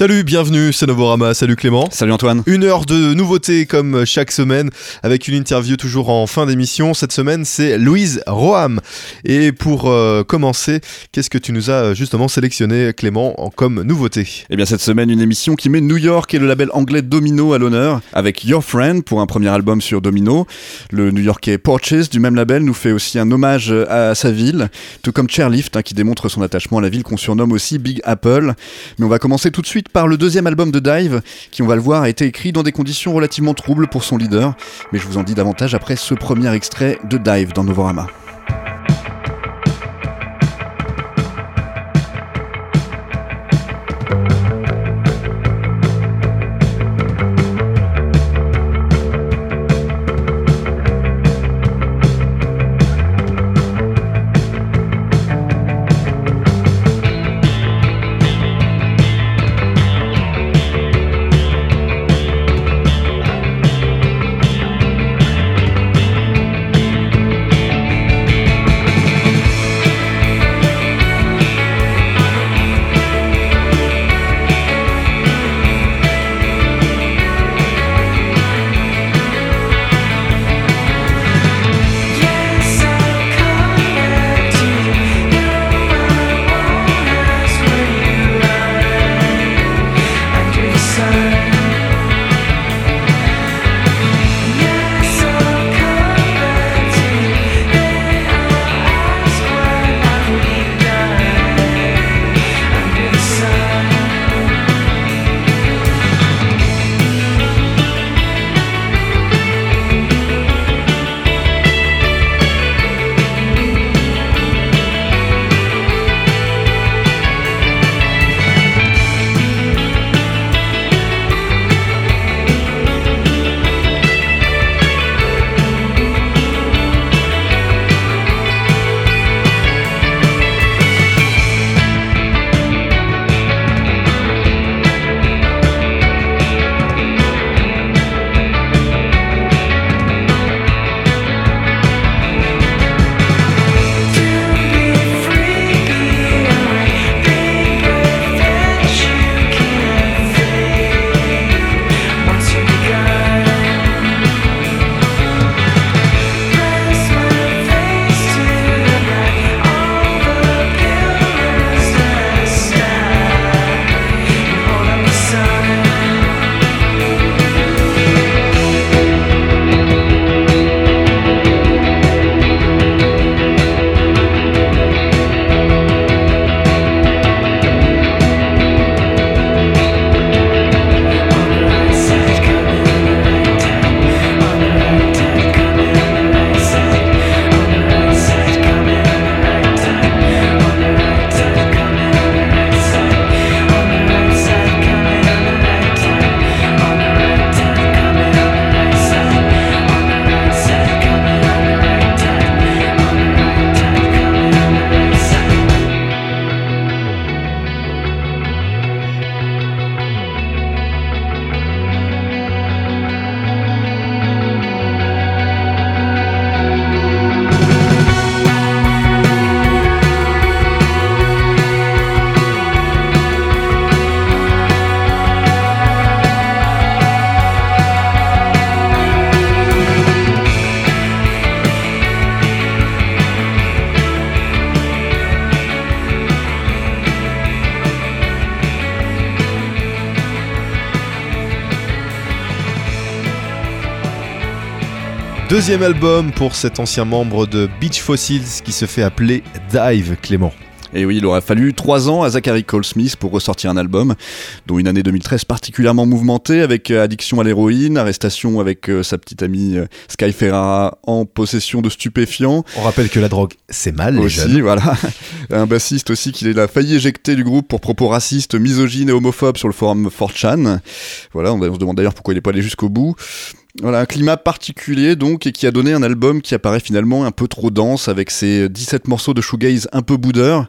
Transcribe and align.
Salut, 0.00 0.24
bienvenue, 0.24 0.72
c'est 0.72 0.86
Novorama, 0.86 1.34
salut 1.34 1.56
Clément. 1.56 1.86
Salut 1.90 2.12
Antoine. 2.12 2.42
Une 2.46 2.64
heure 2.64 2.86
de 2.86 3.12
nouveautés 3.12 3.66
comme 3.66 4.06
chaque 4.06 4.32
semaine 4.32 4.70
avec 5.02 5.28
une 5.28 5.34
interview 5.34 5.76
toujours 5.76 6.08
en 6.08 6.26
fin 6.26 6.46
d'émission. 6.46 6.94
Cette 6.94 7.12
semaine, 7.12 7.44
c'est 7.44 7.76
Louise 7.76 8.22
Roham. 8.26 8.80
Et 9.26 9.52
pour 9.52 9.90
euh, 9.90 10.24
commencer, 10.24 10.80
qu'est-ce 11.12 11.28
que 11.28 11.36
tu 11.36 11.52
nous 11.52 11.68
as 11.68 11.92
justement 11.92 12.28
sélectionné, 12.28 12.94
Clément, 12.94 13.38
en, 13.44 13.50
comme 13.50 13.82
nouveauté? 13.82 14.26
Eh 14.48 14.56
bien, 14.56 14.64
cette 14.64 14.80
semaine, 14.80 15.10
une 15.10 15.20
émission 15.20 15.54
qui 15.54 15.68
met 15.68 15.82
New 15.82 15.98
York 15.98 16.32
et 16.32 16.38
le 16.38 16.46
label 16.46 16.70
anglais 16.72 17.02
Domino 17.02 17.52
à 17.52 17.58
l'honneur 17.58 18.00
avec 18.14 18.42
Your 18.46 18.64
Friend 18.64 19.04
pour 19.04 19.20
un 19.20 19.26
premier 19.26 19.50
album 19.50 19.82
sur 19.82 20.00
Domino. 20.00 20.46
Le 20.90 21.10
New 21.10 21.20
Yorkais 21.20 21.58
Porches 21.58 22.08
du 22.08 22.20
même 22.20 22.36
label 22.36 22.64
nous 22.64 22.72
fait 22.72 22.92
aussi 22.92 23.18
un 23.18 23.30
hommage 23.30 23.70
à 23.90 24.14
sa 24.14 24.30
ville, 24.30 24.70
tout 25.02 25.12
comme 25.12 25.28
Chairlift 25.28 25.76
hein, 25.76 25.82
qui 25.82 25.92
démontre 25.92 26.30
son 26.30 26.40
attachement 26.40 26.78
à 26.78 26.80
la 26.80 26.88
ville 26.88 27.02
qu'on 27.02 27.18
surnomme 27.18 27.52
aussi 27.52 27.78
Big 27.78 28.00
Apple. 28.04 28.54
Mais 28.98 29.04
on 29.04 29.10
va 29.10 29.18
commencer 29.18 29.50
tout 29.50 29.60
de 29.60 29.66
suite 29.66 29.89
par 29.92 30.06
le 30.06 30.16
deuxième 30.16 30.46
album 30.46 30.70
de 30.70 30.78
Dive, 30.78 31.22
qui 31.50 31.62
on 31.62 31.66
va 31.66 31.74
le 31.74 31.80
voir 31.80 32.02
a 32.02 32.08
été 32.08 32.24
écrit 32.24 32.52
dans 32.52 32.62
des 32.62 32.72
conditions 32.72 33.12
relativement 33.12 33.54
troubles 33.54 33.88
pour 33.88 34.04
son 34.04 34.16
leader, 34.16 34.54
mais 34.92 34.98
je 34.98 35.06
vous 35.06 35.18
en 35.18 35.22
dis 35.22 35.34
davantage 35.34 35.74
après 35.74 35.96
ce 35.96 36.14
premier 36.14 36.52
extrait 36.54 36.98
de 37.04 37.18
Dive 37.18 37.52
dans 37.52 37.64
Novorama. 37.64 38.06
Deuxième 245.60 245.82
album 245.82 246.32
pour 246.32 246.54
cet 246.56 246.80
ancien 246.80 247.04
membre 247.04 247.46
de 247.46 247.68
Beach 247.82 248.00
Fossils 248.00 248.62
qui 248.64 248.72
se 248.72 248.86
fait 248.86 249.02
appeler 249.02 249.44
Dive 249.70 250.16
Clément. 250.22 250.54
Et 250.94 251.04
oui, 251.04 251.18
il 251.18 251.26
aurait 251.26 251.42
fallu 251.42 251.74
trois 251.74 252.08
ans 252.08 252.22
à 252.22 252.30
Zachary 252.30 252.64
Cole 252.64 252.82
Smith 252.86 253.16
pour 253.16 253.30
ressortir 253.30 253.70
un 253.70 253.76
album, 253.76 254.14
dont 254.66 254.78
une 254.78 254.88
année 254.88 255.02
2013 255.02 255.44
particulièrement 255.44 256.06
mouvementée 256.06 256.62
avec 256.62 256.90
euh, 256.90 257.04
addiction 257.04 257.40
à 257.40 257.44
l'héroïne, 257.44 257.98
arrestation 257.98 258.58
avec 258.58 258.88
euh, 258.88 259.02
sa 259.02 259.18
petite 259.18 259.42
amie 259.42 259.76
euh, 259.76 259.84
Sky 260.08 260.32
Ferrara 260.32 260.98
en 261.06 261.26
possession 261.26 261.82
de 261.82 261.90
stupéfiants. 261.90 262.64
On 262.78 262.82
rappelle 262.82 263.10
que 263.10 263.20
la 263.20 263.28
drogue, 263.28 263.52
c'est 263.68 263.94
mal, 263.94 264.14
les 264.14 264.24
aussi, 264.24 264.40
jeunes. 264.40 264.62
voilà. 264.62 264.94
Un 265.50 265.66
bassiste 265.66 266.08
aussi 266.08 266.32
qu'il 266.32 266.58
a 266.58 266.68
failli 266.68 266.94
éjecter 266.94 267.36
du 267.36 267.44
groupe 267.44 267.68
pour 267.68 267.82
propos 267.82 268.08
racistes, 268.08 268.54
misogynes 268.54 269.10
et 269.10 269.12
homophobes 269.12 269.58
sur 269.58 269.68
le 269.68 269.74
forum 269.74 270.08
4chan. 270.08 270.78
Voilà, 271.34 271.52
on 271.52 271.60
se 271.60 271.78
demande 271.78 271.98
d'ailleurs 271.98 272.14
pourquoi 272.14 272.32
il 272.32 272.38
n'est 272.38 272.40
pas 272.40 272.50
allé 272.50 272.62
jusqu'au 272.62 272.88
bout. 272.88 273.14
Voilà, 273.78 274.00
un 274.00 274.06
climat 274.06 274.36
particulier 274.36 275.14
donc 275.14 275.46
et 275.46 275.52
qui 275.52 275.66
a 275.66 275.70
donné 275.70 275.92
un 275.92 276.02
album 276.02 276.42
qui 276.42 276.54
apparaît 276.54 276.80
finalement 276.80 277.24
un 277.24 277.30
peu 277.30 277.46
trop 277.46 277.70
dense 277.70 278.08
avec 278.08 278.30
ses 278.30 278.68
17 278.68 279.06
morceaux 279.06 279.32
de 279.32 279.40
shoegaze 279.40 279.88
un 279.92 280.02
peu 280.02 280.16
boudeur 280.16 280.68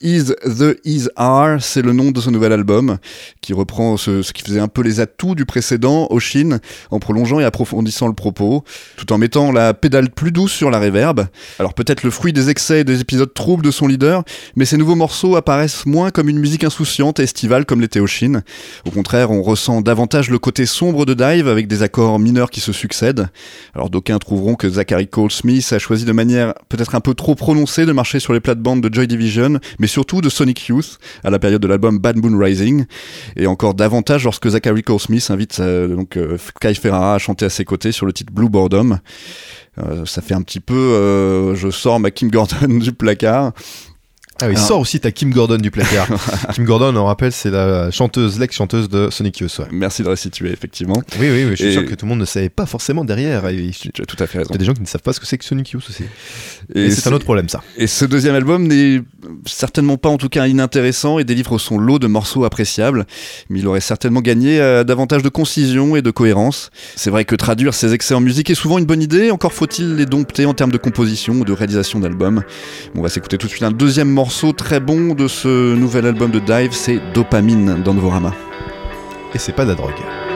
Is 0.00 0.26
the 0.44 0.78
Is 0.84 1.08
Are, 1.16 1.60
c'est 1.60 1.82
le 1.82 1.92
nom 1.92 2.12
de 2.12 2.20
ce 2.20 2.30
nouvel 2.30 2.52
album 2.52 2.98
qui 3.40 3.52
reprend 3.52 3.96
ce, 3.96 4.30
qui 4.30 4.44
faisait 4.44 4.60
un 4.60 4.68
peu 4.68 4.82
les 4.82 5.00
atouts 5.00 5.34
du 5.34 5.44
précédent, 5.44 6.06
Oshin, 6.10 6.60
en 6.92 7.00
prolongeant 7.00 7.40
et 7.40 7.44
approfondissant 7.44 8.06
le 8.06 8.12
propos, 8.12 8.62
tout 8.96 9.12
en 9.12 9.18
mettant 9.18 9.50
la 9.50 9.74
pédale 9.74 10.10
plus 10.10 10.30
douce 10.30 10.52
sur 10.52 10.70
la 10.70 10.78
réverb. 10.78 11.26
Alors 11.58 11.74
peut-être 11.74 12.04
le 12.04 12.10
fruit 12.10 12.32
des 12.32 12.48
excès 12.48 12.80
et 12.80 12.84
des 12.84 13.00
épisodes 13.00 13.34
troubles 13.34 13.64
de 13.64 13.72
son 13.72 13.88
leader, 13.88 14.22
mais 14.54 14.66
ces 14.66 14.76
nouveaux 14.76 14.94
morceaux 14.94 15.34
apparaissent 15.34 15.84
moins 15.84 16.12
comme 16.12 16.28
une 16.28 16.38
musique 16.38 16.62
insouciante 16.62 17.18
et 17.18 17.24
estivale 17.24 17.66
comme 17.66 17.80
l'était 17.80 17.98
Oshin. 17.98 18.42
Au 18.86 18.92
contraire, 18.92 19.32
on 19.32 19.42
ressent 19.42 19.80
davantage 19.80 20.30
le 20.30 20.38
côté 20.38 20.64
sombre 20.64 21.06
de 21.06 21.14
Dive 21.14 21.48
avec 21.48 21.66
des 21.66 21.82
accords 21.82 22.20
mineurs 22.20 22.50
qui 22.50 22.60
se 22.60 22.72
succèdent. 22.72 23.30
Alors 23.74 23.90
d'aucuns 23.90 24.18
trouveront 24.18 24.54
que 24.54 24.68
Zachary 24.68 25.08
Cole 25.08 25.32
Smith 25.32 25.72
a 25.72 25.80
choisi 25.80 26.04
de 26.04 26.12
manière 26.12 26.54
peut-être 26.68 26.94
un 26.94 27.00
peu 27.00 27.14
trop 27.14 27.34
prononcée 27.34 27.84
de 27.84 27.90
marcher 27.90 28.20
sur 28.20 28.32
les 28.32 28.40
plates-bandes 28.40 28.80
de 28.80 28.94
Joy 28.94 29.08
Division, 29.08 29.58
mais 29.80 29.87
surtout 29.88 30.20
de 30.20 30.28
Sonic 30.28 30.68
Youth 30.68 30.98
à 31.24 31.30
la 31.30 31.38
période 31.38 31.60
de 31.60 31.66
l'album 31.66 31.98
Bad 31.98 32.16
Moon 32.16 32.38
Rising, 32.38 32.84
et 33.36 33.46
encore 33.46 33.74
davantage 33.74 34.24
lorsque 34.24 34.48
Zachary 34.48 34.82
Cole 34.82 35.00
Smith 35.00 35.28
invite 35.30 35.58
euh, 35.60 35.88
donc 35.88 36.16
euh, 36.16 36.38
Kai 36.60 36.74
Ferrara 36.74 37.14
à 37.14 37.18
chanter 37.18 37.44
à 37.44 37.50
ses 37.50 37.64
côtés 37.64 37.92
sur 37.92 38.06
le 38.06 38.12
titre 38.12 38.32
Blue 38.32 38.48
Boredom. 38.48 38.98
Euh, 39.78 40.04
ça 40.04 40.22
fait 40.22 40.34
un 40.34 40.42
petit 40.42 40.60
peu, 40.60 41.54
je 41.54 41.70
sors 41.70 42.00
ma 42.00 42.10
Kim 42.10 42.30
Gordon 42.30 42.68
du 42.78 42.92
placard. 42.92 43.52
Ah 44.40 44.46
oui, 44.46 44.56
sort 44.56 44.78
aussi 44.78 45.00
ta 45.00 45.10
Kim 45.10 45.30
Gordon 45.32 45.56
du 45.56 45.72
placard. 45.72 46.06
Kim 46.54 46.64
Gordon, 46.64 46.94
on 46.94 47.06
rappelle, 47.06 47.32
c'est 47.32 47.50
la 47.50 47.90
chanteuse, 47.90 48.38
l'ex-chanteuse 48.38 48.88
de 48.88 49.10
Sonic 49.10 49.38
Youth. 49.40 49.60
Merci 49.72 50.04
de 50.04 50.08
restituer, 50.08 50.52
effectivement. 50.52 51.02
Oui, 51.18 51.28
oui, 51.28 51.46
je 51.50 51.54
suis 51.56 51.72
sûr 51.72 51.84
que 51.84 51.94
tout 51.96 52.06
le 52.06 52.10
monde 52.10 52.20
ne 52.20 52.24
savait 52.24 52.48
pas 52.48 52.64
forcément 52.64 53.04
derrière. 53.04 53.42
tu 53.48 53.90
as 54.00 54.06
tout 54.06 54.16
à 54.20 54.28
fait 54.28 54.38
raison. 54.38 54.50
Il 54.50 54.54
y 54.54 54.56
a 54.56 54.58
des 54.58 54.64
gens 54.64 54.74
qui 54.74 54.80
ne 54.80 54.86
savent 54.86 55.02
pas 55.02 55.12
ce 55.12 55.18
que 55.18 55.26
c'est 55.26 55.38
que 55.38 55.44
Sonic 55.44 55.70
Youth 55.70 55.84
aussi. 55.88 56.04
Et, 56.72 56.92
c'est 56.92 57.08
un 57.08 57.12
autre 57.12 57.24
problème, 57.24 57.48
ça. 57.48 57.64
Et 57.76 57.88
ce 57.88 58.04
deuxième 58.04 58.36
album 58.36 58.68
n'est 58.68 59.02
certainement 59.44 59.96
pas, 59.96 60.08
en 60.08 60.18
tout 60.18 60.28
cas, 60.28 60.46
inintéressant 60.46 61.18
et 61.18 61.24
délivre 61.24 61.58
son 61.58 61.76
lot 61.76 61.98
de 61.98 62.06
morceaux 62.06 62.44
appréciables, 62.44 63.06
mais 63.50 63.58
il 63.58 63.66
aurait 63.66 63.80
certainement 63.80 64.20
gagné 64.20 64.60
euh, 64.60 64.84
davantage 64.84 65.24
de 65.24 65.28
concision 65.30 65.96
et 65.96 66.02
de 66.02 66.12
cohérence. 66.12 66.70
C'est 66.94 67.10
vrai 67.10 67.24
que 67.24 67.34
traduire 67.34 67.74
ses 67.74 67.92
excès 67.92 68.14
en 68.14 68.20
musique 68.20 68.50
est 68.50 68.54
souvent 68.54 68.78
une 68.78 68.86
bonne 68.86 69.02
idée, 69.02 69.32
encore 69.32 69.52
faut-il 69.52 69.96
les 69.96 70.06
dompter 70.06 70.46
en 70.46 70.54
termes 70.54 70.70
de 70.70 70.78
composition 70.78 71.34
ou 71.34 71.44
de 71.44 71.52
réalisation 71.52 71.98
d'albums. 71.98 72.44
on 72.94 73.02
va 73.02 73.08
s'écouter 73.08 73.36
tout 73.36 73.48
de 73.48 73.50
suite 73.50 73.64
un 73.64 73.72
deuxième 73.72 74.08
morceau 74.08 74.27
morceau 74.28 74.52
très 74.52 74.78
bon 74.78 75.14
de 75.14 75.26
ce 75.26 75.74
nouvel 75.74 76.04
album 76.04 76.30
de 76.30 76.38
Dive, 76.38 76.72
c'est 76.72 77.00
Dopamine 77.14 77.82
dans 77.82 77.94
Novorama. 77.94 78.34
Et 79.32 79.38
c'est 79.38 79.54
pas 79.54 79.64
de 79.64 79.70
la 79.70 79.74
drogue. 79.74 80.27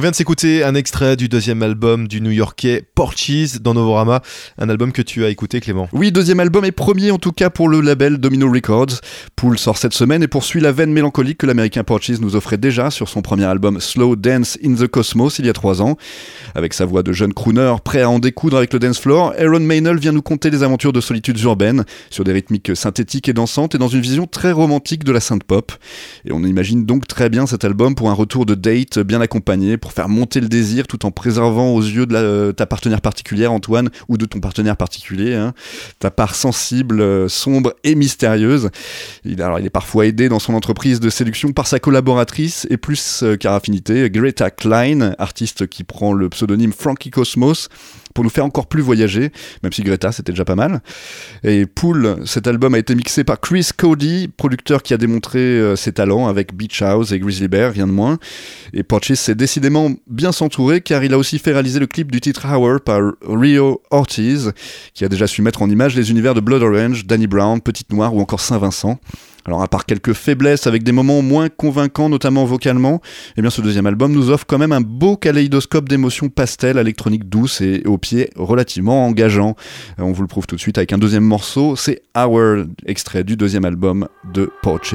On 0.00 0.02
vient 0.02 0.12
de 0.12 0.16
s'écouter 0.16 0.64
un 0.64 0.74
extrait 0.74 1.14
du 1.14 1.28
deuxième 1.28 1.62
album 1.62 2.08
du 2.08 2.22
New-Yorkais 2.22 2.88
Porches 2.94 3.60
dans 3.60 3.74
Novorama, 3.74 4.22
un 4.56 4.70
album 4.70 4.92
que 4.92 5.02
tu 5.02 5.26
as 5.26 5.28
écouté 5.28 5.60
Clément. 5.60 5.90
Oui, 5.92 6.10
deuxième 6.10 6.40
album 6.40 6.64
et 6.64 6.72
premier 6.72 7.10
en 7.10 7.18
tout 7.18 7.32
cas 7.32 7.50
pour 7.50 7.68
le 7.68 7.82
label 7.82 8.16
Domino 8.16 8.50
Records. 8.50 9.02
Pool 9.36 9.58
sort 9.58 9.76
cette 9.76 9.92
semaine 9.92 10.22
et 10.22 10.26
poursuit 10.26 10.62
la 10.62 10.72
veine 10.72 10.90
mélancolique 10.90 11.36
que 11.36 11.44
l'américain 11.44 11.84
Porches 11.84 12.18
nous 12.18 12.34
offrait 12.34 12.56
déjà 12.56 12.90
sur 12.90 13.10
son 13.10 13.20
premier 13.20 13.44
album 13.44 13.78
Slow 13.78 14.16
Dance 14.16 14.56
in 14.64 14.74
the 14.74 14.86
Cosmos 14.86 15.38
il 15.38 15.44
y 15.44 15.50
a 15.50 15.52
trois 15.52 15.82
ans. 15.82 15.98
Avec 16.54 16.72
sa 16.72 16.86
voix 16.86 17.02
de 17.02 17.12
jeune 17.12 17.34
crooner 17.34 17.74
prêt 17.84 18.00
à 18.00 18.08
en 18.08 18.20
découdre 18.20 18.56
avec 18.56 18.72
le 18.72 18.78
dance 18.78 19.00
floor, 19.00 19.34
Aaron 19.38 19.60
Maynell 19.60 19.98
vient 19.98 20.12
nous 20.12 20.22
conter 20.22 20.48
les 20.48 20.62
aventures 20.62 20.94
de 20.94 21.02
solitudes 21.02 21.40
urbaines 21.40 21.84
sur 22.08 22.24
des 22.24 22.32
rythmiques 22.32 22.74
synthétiques 22.74 23.28
et 23.28 23.34
dansantes 23.34 23.74
et 23.74 23.78
dans 23.78 23.88
une 23.88 24.00
vision 24.00 24.26
très 24.26 24.52
romantique 24.52 25.04
de 25.04 25.12
la 25.12 25.20
synth 25.20 25.44
pop. 25.44 25.72
Et 26.24 26.32
on 26.32 26.42
imagine 26.42 26.86
donc 26.86 27.06
très 27.06 27.28
bien 27.28 27.46
cet 27.46 27.66
album 27.66 27.94
pour 27.94 28.08
un 28.08 28.14
retour 28.14 28.46
de 28.46 28.54
date 28.54 28.98
bien 28.98 29.20
accompagné, 29.20 29.76
faire 29.92 30.08
monter 30.08 30.40
le 30.40 30.48
désir 30.48 30.86
tout 30.86 31.04
en 31.06 31.10
préservant 31.10 31.70
aux 31.74 31.82
yeux 31.82 32.06
de 32.06 32.12
la- 32.12 32.52
ta 32.52 32.66
partenaire 32.66 33.00
particulière 33.00 33.52
Antoine 33.52 33.90
ou 34.08 34.16
de 34.16 34.26
ton 34.26 34.40
partenaire 34.40 34.76
particulier 34.76 35.34
hein, 35.34 35.54
ta 35.98 36.10
part 36.10 36.34
sensible, 36.34 37.00
euh, 37.00 37.28
sombre 37.28 37.74
et 37.84 37.94
mystérieuse. 37.94 38.70
Il, 39.24 39.40
alors, 39.42 39.58
il 39.58 39.66
est 39.66 39.70
parfois 39.70 40.06
aidé 40.06 40.28
dans 40.28 40.38
son 40.38 40.54
entreprise 40.54 41.00
de 41.00 41.10
séduction 41.10 41.52
par 41.52 41.66
sa 41.66 41.78
collaboratrice 41.78 42.66
et 42.70 42.76
plus 42.76 43.22
euh, 43.22 43.36
qu'à 43.36 43.54
affinité, 43.54 44.08
Greta 44.10 44.50
Klein, 44.50 45.14
artiste 45.18 45.66
qui 45.66 45.84
prend 45.84 46.12
le 46.12 46.28
pseudonyme 46.28 46.72
Frankie 46.72 47.10
Cosmos 47.10 47.68
pour 48.14 48.24
nous 48.24 48.30
faire 48.30 48.44
encore 48.44 48.66
plus 48.66 48.82
voyager, 48.82 49.30
même 49.62 49.72
si 49.72 49.82
Greta 49.82 50.12
c'était 50.12 50.32
déjà 50.32 50.44
pas 50.44 50.54
mal. 50.54 50.80
Et 51.44 51.66
Pool, 51.66 52.16
cet 52.24 52.46
album 52.46 52.74
a 52.74 52.78
été 52.78 52.94
mixé 52.94 53.24
par 53.24 53.40
Chris 53.40 53.68
Cody, 53.76 54.28
producteur 54.28 54.82
qui 54.82 54.94
a 54.94 54.96
démontré 54.96 55.38
euh, 55.38 55.76
ses 55.76 55.92
talents 55.92 56.28
avec 56.28 56.54
Beach 56.54 56.82
House 56.82 57.12
et 57.12 57.18
Grizzly 57.18 57.48
Bear, 57.48 57.72
rien 57.72 57.86
de 57.86 57.92
moins. 57.92 58.18
Et 58.72 58.82
Porches 58.82 59.14
s'est 59.14 59.34
décidément 59.34 59.92
bien 60.06 60.32
s'entourer 60.32 60.80
car 60.80 61.04
il 61.04 61.12
a 61.14 61.18
aussi 61.18 61.38
fait 61.38 61.52
réaliser 61.52 61.80
le 61.80 61.86
clip 61.86 62.10
du 62.10 62.20
titre 62.20 62.46
Hour 62.46 62.80
par 62.80 63.00
Rio 63.26 63.82
Ortiz, 63.90 64.52
qui 64.94 65.04
a 65.04 65.08
déjà 65.08 65.26
su 65.26 65.42
mettre 65.42 65.62
en 65.62 65.70
image 65.70 65.96
les 65.96 66.10
univers 66.10 66.34
de 66.34 66.40
Blood 66.40 66.62
Orange, 66.62 67.06
Danny 67.06 67.26
Brown, 67.26 67.60
Petite 67.60 67.92
Noire 67.92 68.14
ou 68.14 68.20
encore 68.20 68.40
Saint-Vincent. 68.40 68.98
Alors 69.46 69.62
à 69.62 69.68
part 69.68 69.86
quelques 69.86 70.12
faiblesses 70.12 70.66
avec 70.66 70.82
des 70.82 70.92
moments 70.92 71.22
moins 71.22 71.48
convaincants, 71.48 72.08
notamment 72.08 72.44
vocalement, 72.44 73.00
eh 73.36 73.42
bien 73.42 73.50
ce 73.50 73.60
deuxième 73.60 73.86
album 73.86 74.12
nous 74.12 74.30
offre 74.30 74.46
quand 74.46 74.58
même 74.58 74.72
un 74.72 74.80
beau 74.80 75.16
kaléidoscope 75.16 75.88
d'émotions 75.88 76.28
pastel, 76.28 76.78
électronique 76.78 77.28
douce 77.28 77.60
et 77.60 77.82
au 77.86 77.98
pied 77.98 78.30
relativement 78.36 79.06
engageant. 79.06 79.56
Euh, 79.98 80.04
On 80.04 80.12
vous 80.12 80.22
le 80.22 80.28
prouve 80.28 80.46
tout 80.46 80.56
de 80.56 80.60
suite 80.60 80.78
avec 80.78 80.92
un 80.92 80.98
deuxième 80.98 81.24
morceau, 81.24 81.76
c'est 81.76 82.02
Hour, 82.16 82.64
extrait 82.86 83.24
du 83.24 83.36
deuxième 83.36 83.64
album 83.64 84.08
de 84.32 84.50
Porches. 84.62 84.94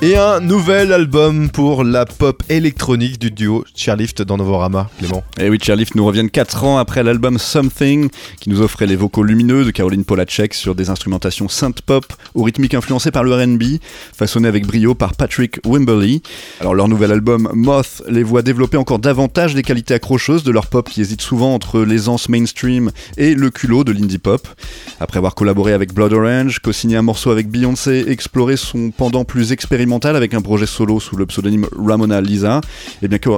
Et 0.00 0.16
un 0.16 0.38
nouvel 0.38 0.92
album 0.92 1.50
pour 1.50 1.82
la 1.82 2.06
pop 2.06 2.44
électronique 2.48 3.18
du 3.18 3.32
duo 3.32 3.64
Chairlift 3.74 4.22
dans 4.22 4.36
Novorama, 4.36 4.88
Clément. 4.96 5.24
Et 5.40 5.50
oui, 5.50 5.58
Chairlift 5.60 5.96
nous 5.96 6.06
reviennent 6.06 6.30
4 6.30 6.62
ans 6.62 6.78
après 6.78 7.02
l'album 7.02 7.36
Something, 7.36 8.08
qui 8.38 8.48
nous 8.48 8.60
offrait 8.60 8.86
les 8.86 8.94
vocaux 8.94 9.24
lumineux 9.24 9.64
de 9.64 9.72
Caroline 9.72 10.04
Polacek 10.04 10.54
sur 10.54 10.76
des 10.76 10.88
instrumentations 10.88 11.48
synth-pop 11.48 12.04
aux 12.34 12.44
rythmiques 12.44 12.74
influencées 12.74 13.10
par 13.10 13.24
le 13.24 13.34
R&B, 13.34 13.80
façonnées 14.16 14.46
avec 14.46 14.68
brio 14.68 14.94
par 14.94 15.16
Patrick 15.16 15.58
Wimberly. 15.66 16.22
Alors 16.60 16.76
leur 16.76 16.86
nouvel 16.86 17.10
album 17.10 17.50
Moth 17.52 18.04
les 18.08 18.22
voit 18.22 18.42
développer 18.42 18.76
encore 18.76 19.00
davantage 19.00 19.56
les 19.56 19.62
qualités 19.62 19.94
accrocheuses 19.94 20.44
de 20.44 20.52
leur 20.52 20.68
pop 20.68 20.88
qui 20.88 21.00
hésite 21.00 21.22
souvent 21.22 21.54
entre 21.54 21.80
l'aisance 21.80 22.28
mainstream 22.28 22.92
et 23.16 23.34
le 23.34 23.50
culot 23.50 23.82
de 23.82 23.90
l'indie 23.90 24.18
pop. 24.18 24.46
Après 25.00 25.18
avoir 25.18 25.34
collaboré 25.34 25.72
avec 25.72 25.92
Blood 25.92 26.12
Orange, 26.12 26.60
co-signé 26.60 26.96
un 26.96 27.02
morceau 27.02 27.32
avec 27.32 27.48
Beyoncé, 27.48 28.04
exploré 28.06 28.56
son 28.56 28.92
pendant 28.92 29.24
plus 29.24 29.50
expérimental 29.50 29.87
avec 30.16 30.34
un 30.34 30.40
projet 30.40 30.66
solo 30.66 31.00
sous 31.00 31.16
le 31.16 31.26
pseudonyme 31.26 31.66
Ramona 31.76 32.20
Lisa, 32.20 32.60
et 33.02 33.08
bien 33.08 33.18
que 33.18 33.30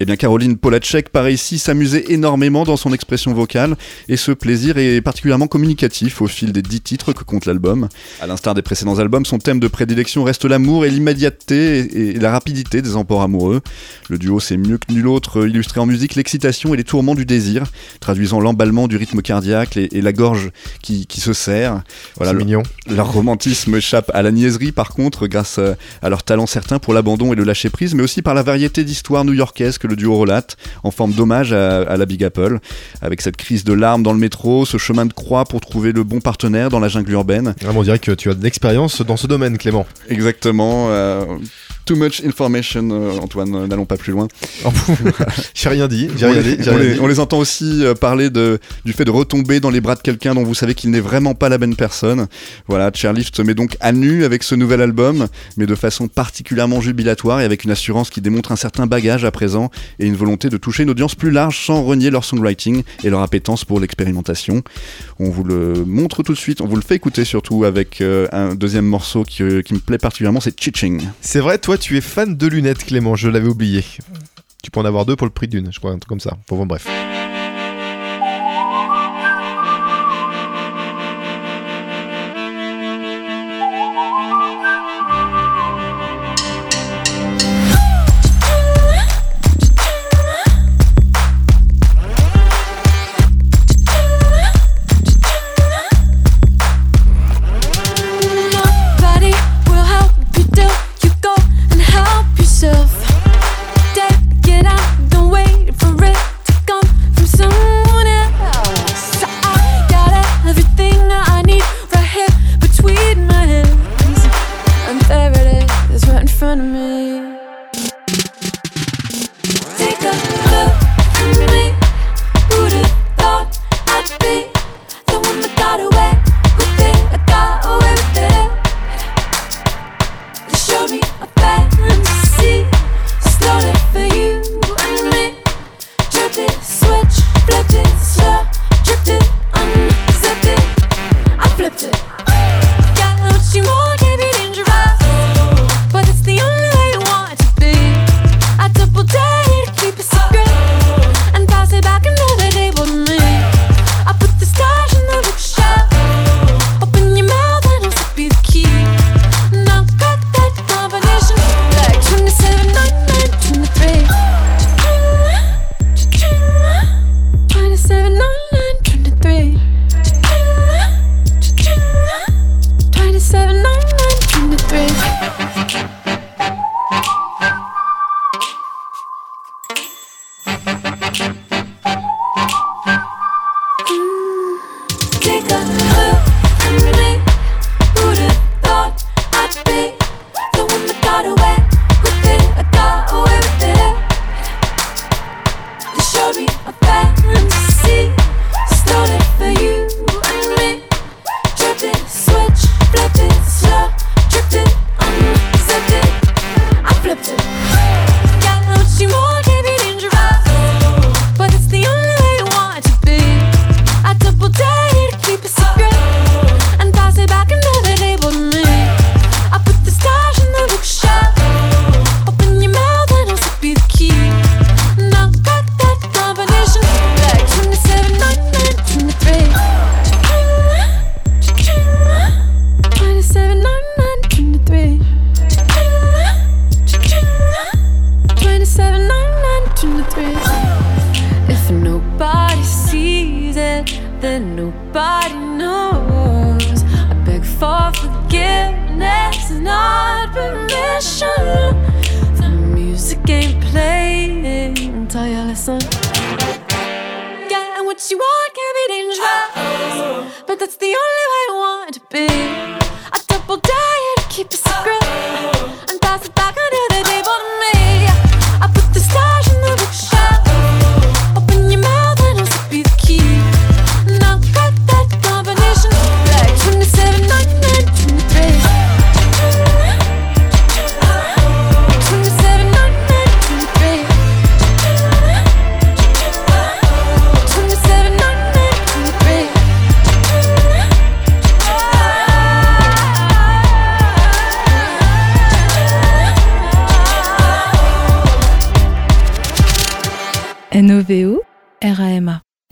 eh 0.00 0.04
bien, 0.06 0.16
Caroline 0.16 0.56
Polacek 0.56 1.10
paraît 1.10 1.34
ici 1.34 1.58
s'amuser 1.58 2.12
énormément 2.12 2.64
dans 2.64 2.76
son 2.76 2.92
expression 2.92 3.32
vocale, 3.34 3.76
et 4.08 4.16
ce 4.16 4.32
plaisir 4.32 4.78
est 4.78 5.00
particulièrement 5.00 5.46
communicatif 5.46 6.22
au 6.22 6.26
fil 6.26 6.52
des 6.52 6.62
dix 6.62 6.80
titres 6.80 7.12
que 7.12 7.22
compte 7.22 7.46
l'album. 7.46 7.88
À 8.20 8.26
l'instar 8.26 8.54
des 8.54 8.62
précédents 8.62 8.98
albums, 8.98 9.26
son 9.26 9.38
thème 9.38 9.60
de 9.60 9.68
prédilection 9.68 10.24
reste 10.24 10.44
l'amour 10.46 10.84
et 10.86 10.90
l'immédiateté 10.90 12.10
et 12.10 12.18
la 12.18 12.30
rapidité 12.32 12.82
des 12.82 12.96
emports 12.96 13.22
amoureux. 13.22 13.60
Le 14.08 14.18
duo 14.18 14.40
sait 14.40 14.56
mieux 14.56 14.78
que 14.78 14.92
nul 14.92 15.06
autre 15.06 15.46
illustrer 15.46 15.80
en 15.80 15.86
musique 15.86 16.14
l'excitation 16.14 16.72
et 16.74 16.76
les 16.76 16.84
tourments 16.84 17.14
du 17.14 17.26
désir, 17.26 17.64
traduisant 18.00 18.40
l'emballement 18.40 18.88
du 18.88 18.96
rythme 18.96 19.20
cardiaque 19.22 19.76
et, 19.76 19.96
et 19.96 20.00
la 20.00 20.12
gorge 20.12 20.50
qui, 20.82 21.06
qui 21.06 21.20
se 21.20 21.32
serre. 21.32 21.82
Voilà, 22.16 22.32
le- 22.32 22.38
mignon. 22.38 22.62
leur 22.88 23.12
romantisme 23.12 23.76
échappe 23.76 24.10
à 24.14 24.22
la 24.22 24.30
niaiserie 24.32 24.72
par 24.72 24.88
contre 24.90 25.26
grâce 25.26 25.58
euh, 25.58 25.74
à 26.00 26.08
leur 26.08 26.22
talent 26.22 26.46
certain 26.46 26.78
pour 26.78 26.94
l'abandon 26.94 27.32
et 27.32 27.36
le 27.36 27.44
lâcher 27.44 27.68
prise 27.70 27.94
mais 27.94 28.02
aussi 28.02 28.22
par 28.22 28.34
la 28.34 28.42
variété 28.42 28.82
d'histoires 28.84 29.24
new-yorkaises 29.24 29.76
que 29.78 29.86
le 29.90 29.96
duo 29.96 30.16
relate 30.16 30.56
en 30.84 30.90
forme 30.90 31.12
d'hommage 31.12 31.52
à, 31.52 31.82
à 31.82 31.96
la 31.96 32.06
Big 32.06 32.24
Apple 32.24 32.58
avec 33.02 33.20
cette 33.20 33.36
crise 33.36 33.64
de 33.64 33.72
larmes 33.72 34.02
dans 34.02 34.12
le 34.12 34.18
métro, 34.18 34.64
ce 34.64 34.78
chemin 34.78 35.06
de 35.06 35.12
croix 35.12 35.44
pour 35.44 35.60
trouver 35.60 35.92
le 35.92 36.04
bon 36.04 36.20
partenaire 36.20 36.70
dans 36.70 36.80
la 36.80 36.88
jungle 36.88 37.12
urbaine. 37.12 37.54
Vraiment, 37.60 37.80
on 37.80 37.82
dirait 37.82 37.98
que 37.98 38.12
tu 38.12 38.30
as 38.30 38.34
de 38.34 38.42
l'expérience 38.42 39.02
dans 39.02 39.16
ce 39.16 39.26
domaine, 39.26 39.58
Clément. 39.58 39.86
Exactement. 40.08 40.86
euh, 40.90 41.24
Too 41.86 41.96
much 41.96 42.22
information, 42.24 42.88
euh, 42.92 43.18
Antoine, 43.18 43.52
euh, 43.54 43.66
n'allons 43.66 43.84
pas 43.86 43.96
plus 43.96 44.12
loin. 44.12 44.28
j'ai 45.54 45.68
rien 45.68 45.88
dit, 45.88 46.08
j'ai 46.16 46.26
On 46.26 46.30
rien 46.30 46.40
les, 46.42 46.56
dit. 46.56 46.62
j'ai 46.62 46.70
on 46.70 46.74
rien 46.76 46.84
les- 46.84 46.94
dit. 46.94 47.00
on 47.00 47.06
les 47.06 47.18
entend 47.20 47.38
aussi 47.38 47.84
euh, 47.84 47.94
parler 47.94 48.30
de, 48.30 48.58
du 48.84 48.92
fait 48.92 49.04
de 49.04 49.10
retomber 49.10 49.58
dans 49.60 49.70
les 49.70 49.80
bras 49.80 49.94
de 49.96 50.00
quelqu'un 50.00 50.34
dont 50.34 50.44
vous 50.44 50.54
savez 50.54 50.74
qu'il 50.74 50.90
n'est 50.90 51.00
vraiment 51.00 51.34
pas 51.34 51.48
la 51.48 51.58
bonne 51.58 51.74
personne. 51.74 52.26
Voilà, 52.68 52.90
Chairlift 52.94 53.34
se 53.34 53.42
met 53.42 53.54
donc 53.54 53.76
à 53.80 53.92
nu 53.92 54.24
avec 54.24 54.42
ce 54.44 54.54
nouvel 54.54 54.80
album, 54.82 55.26
mais 55.56 55.66
de 55.66 55.74
façon 55.74 56.06
particulièrement 56.06 56.80
jubilatoire 56.80 57.40
et 57.40 57.44
avec 57.44 57.64
une 57.64 57.70
assurance 57.72 58.10
qui 58.10 58.20
démontre 58.20 58.52
un 58.52 58.56
certain 58.56 58.86
bagage 58.86 59.24
à 59.24 59.30
présent 59.32 59.70
et 59.98 60.06
une 60.06 60.16
volonté 60.16 60.48
de 60.48 60.56
toucher 60.58 60.84
une 60.84 60.90
audience 60.90 61.14
plus 61.16 61.30
large 61.32 61.58
sans 61.64 61.82
renier 61.82 62.10
leur 62.10 62.24
songwriting 62.24 62.82
et 63.02 63.10
leur 63.10 63.20
appétence 63.22 63.64
pour 63.64 63.80
l'expérimentation. 63.80 64.62
On 65.18 65.30
vous 65.30 65.44
le 65.44 65.84
montre 65.86 66.22
tout 66.22 66.32
de 66.34 66.38
suite, 66.38 66.60
on 66.60 66.66
vous 66.66 66.76
le 66.76 66.82
fait 66.82 66.94
écouter 66.96 67.24
surtout 67.24 67.64
avec 67.64 68.00
euh, 68.00 68.28
un 68.32 68.54
deuxième 68.54 68.86
morceau 68.86 69.24
qui, 69.24 69.42
qui 69.64 69.74
me 69.74 69.78
plaît 69.80 69.98
particulièrement, 69.98 70.40
c'est 70.40 70.58
Chiching. 70.60 71.08
C'est 71.20 71.40
vrai, 71.40 71.58
toi, 71.58 71.69
tu 71.78 71.96
es 71.96 72.00
fan 72.00 72.36
de 72.36 72.46
lunettes, 72.46 72.84
Clément, 72.84 73.16
je 73.16 73.28
l'avais 73.28 73.48
oublié. 73.48 73.84
Tu 74.62 74.70
peux 74.70 74.80
en 74.80 74.84
avoir 74.84 75.06
deux 75.06 75.16
pour 75.16 75.26
le 75.26 75.32
prix 75.32 75.48
d'une, 75.48 75.72
je 75.72 75.78
crois, 75.78 75.92
un 75.92 75.98
truc 75.98 76.08
comme 76.08 76.20
ça. 76.20 76.36
Bon, 76.48 76.56
bon, 76.56 76.66
bref. 76.66 76.86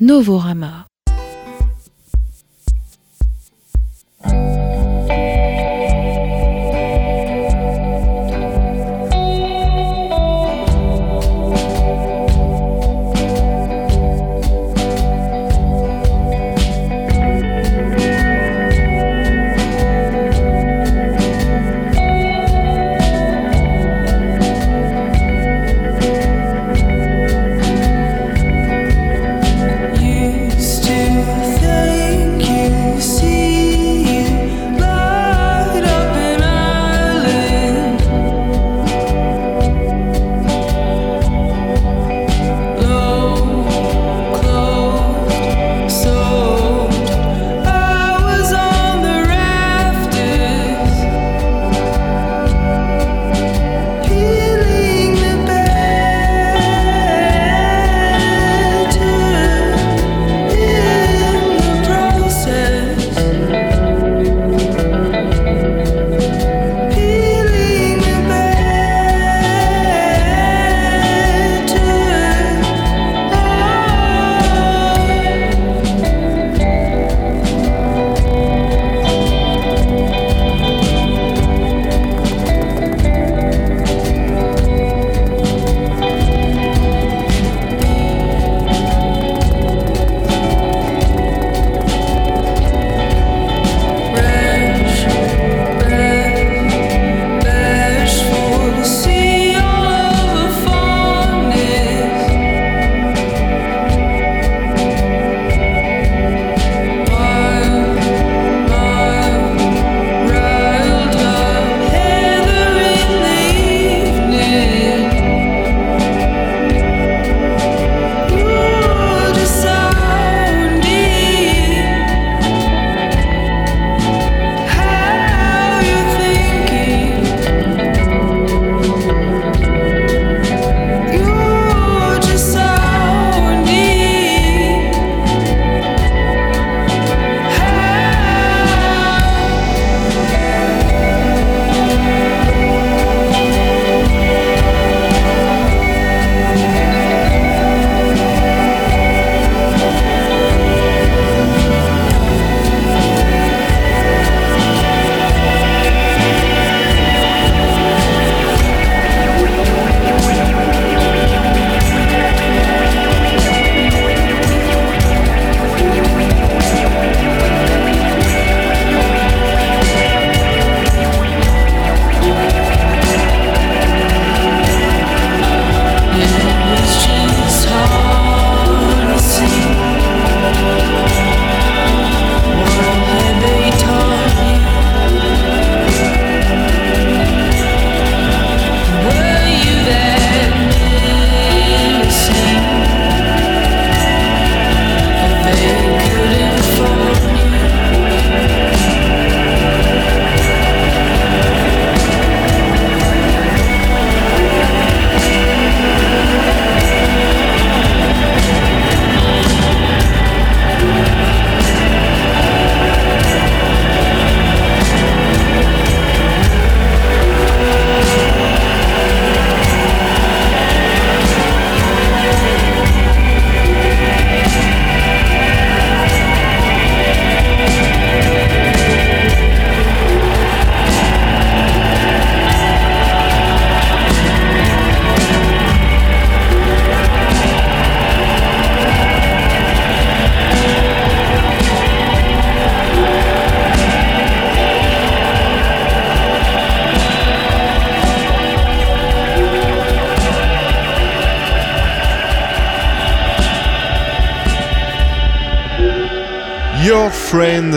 N-O-V-O-R-A-M-A. 0.09 0.87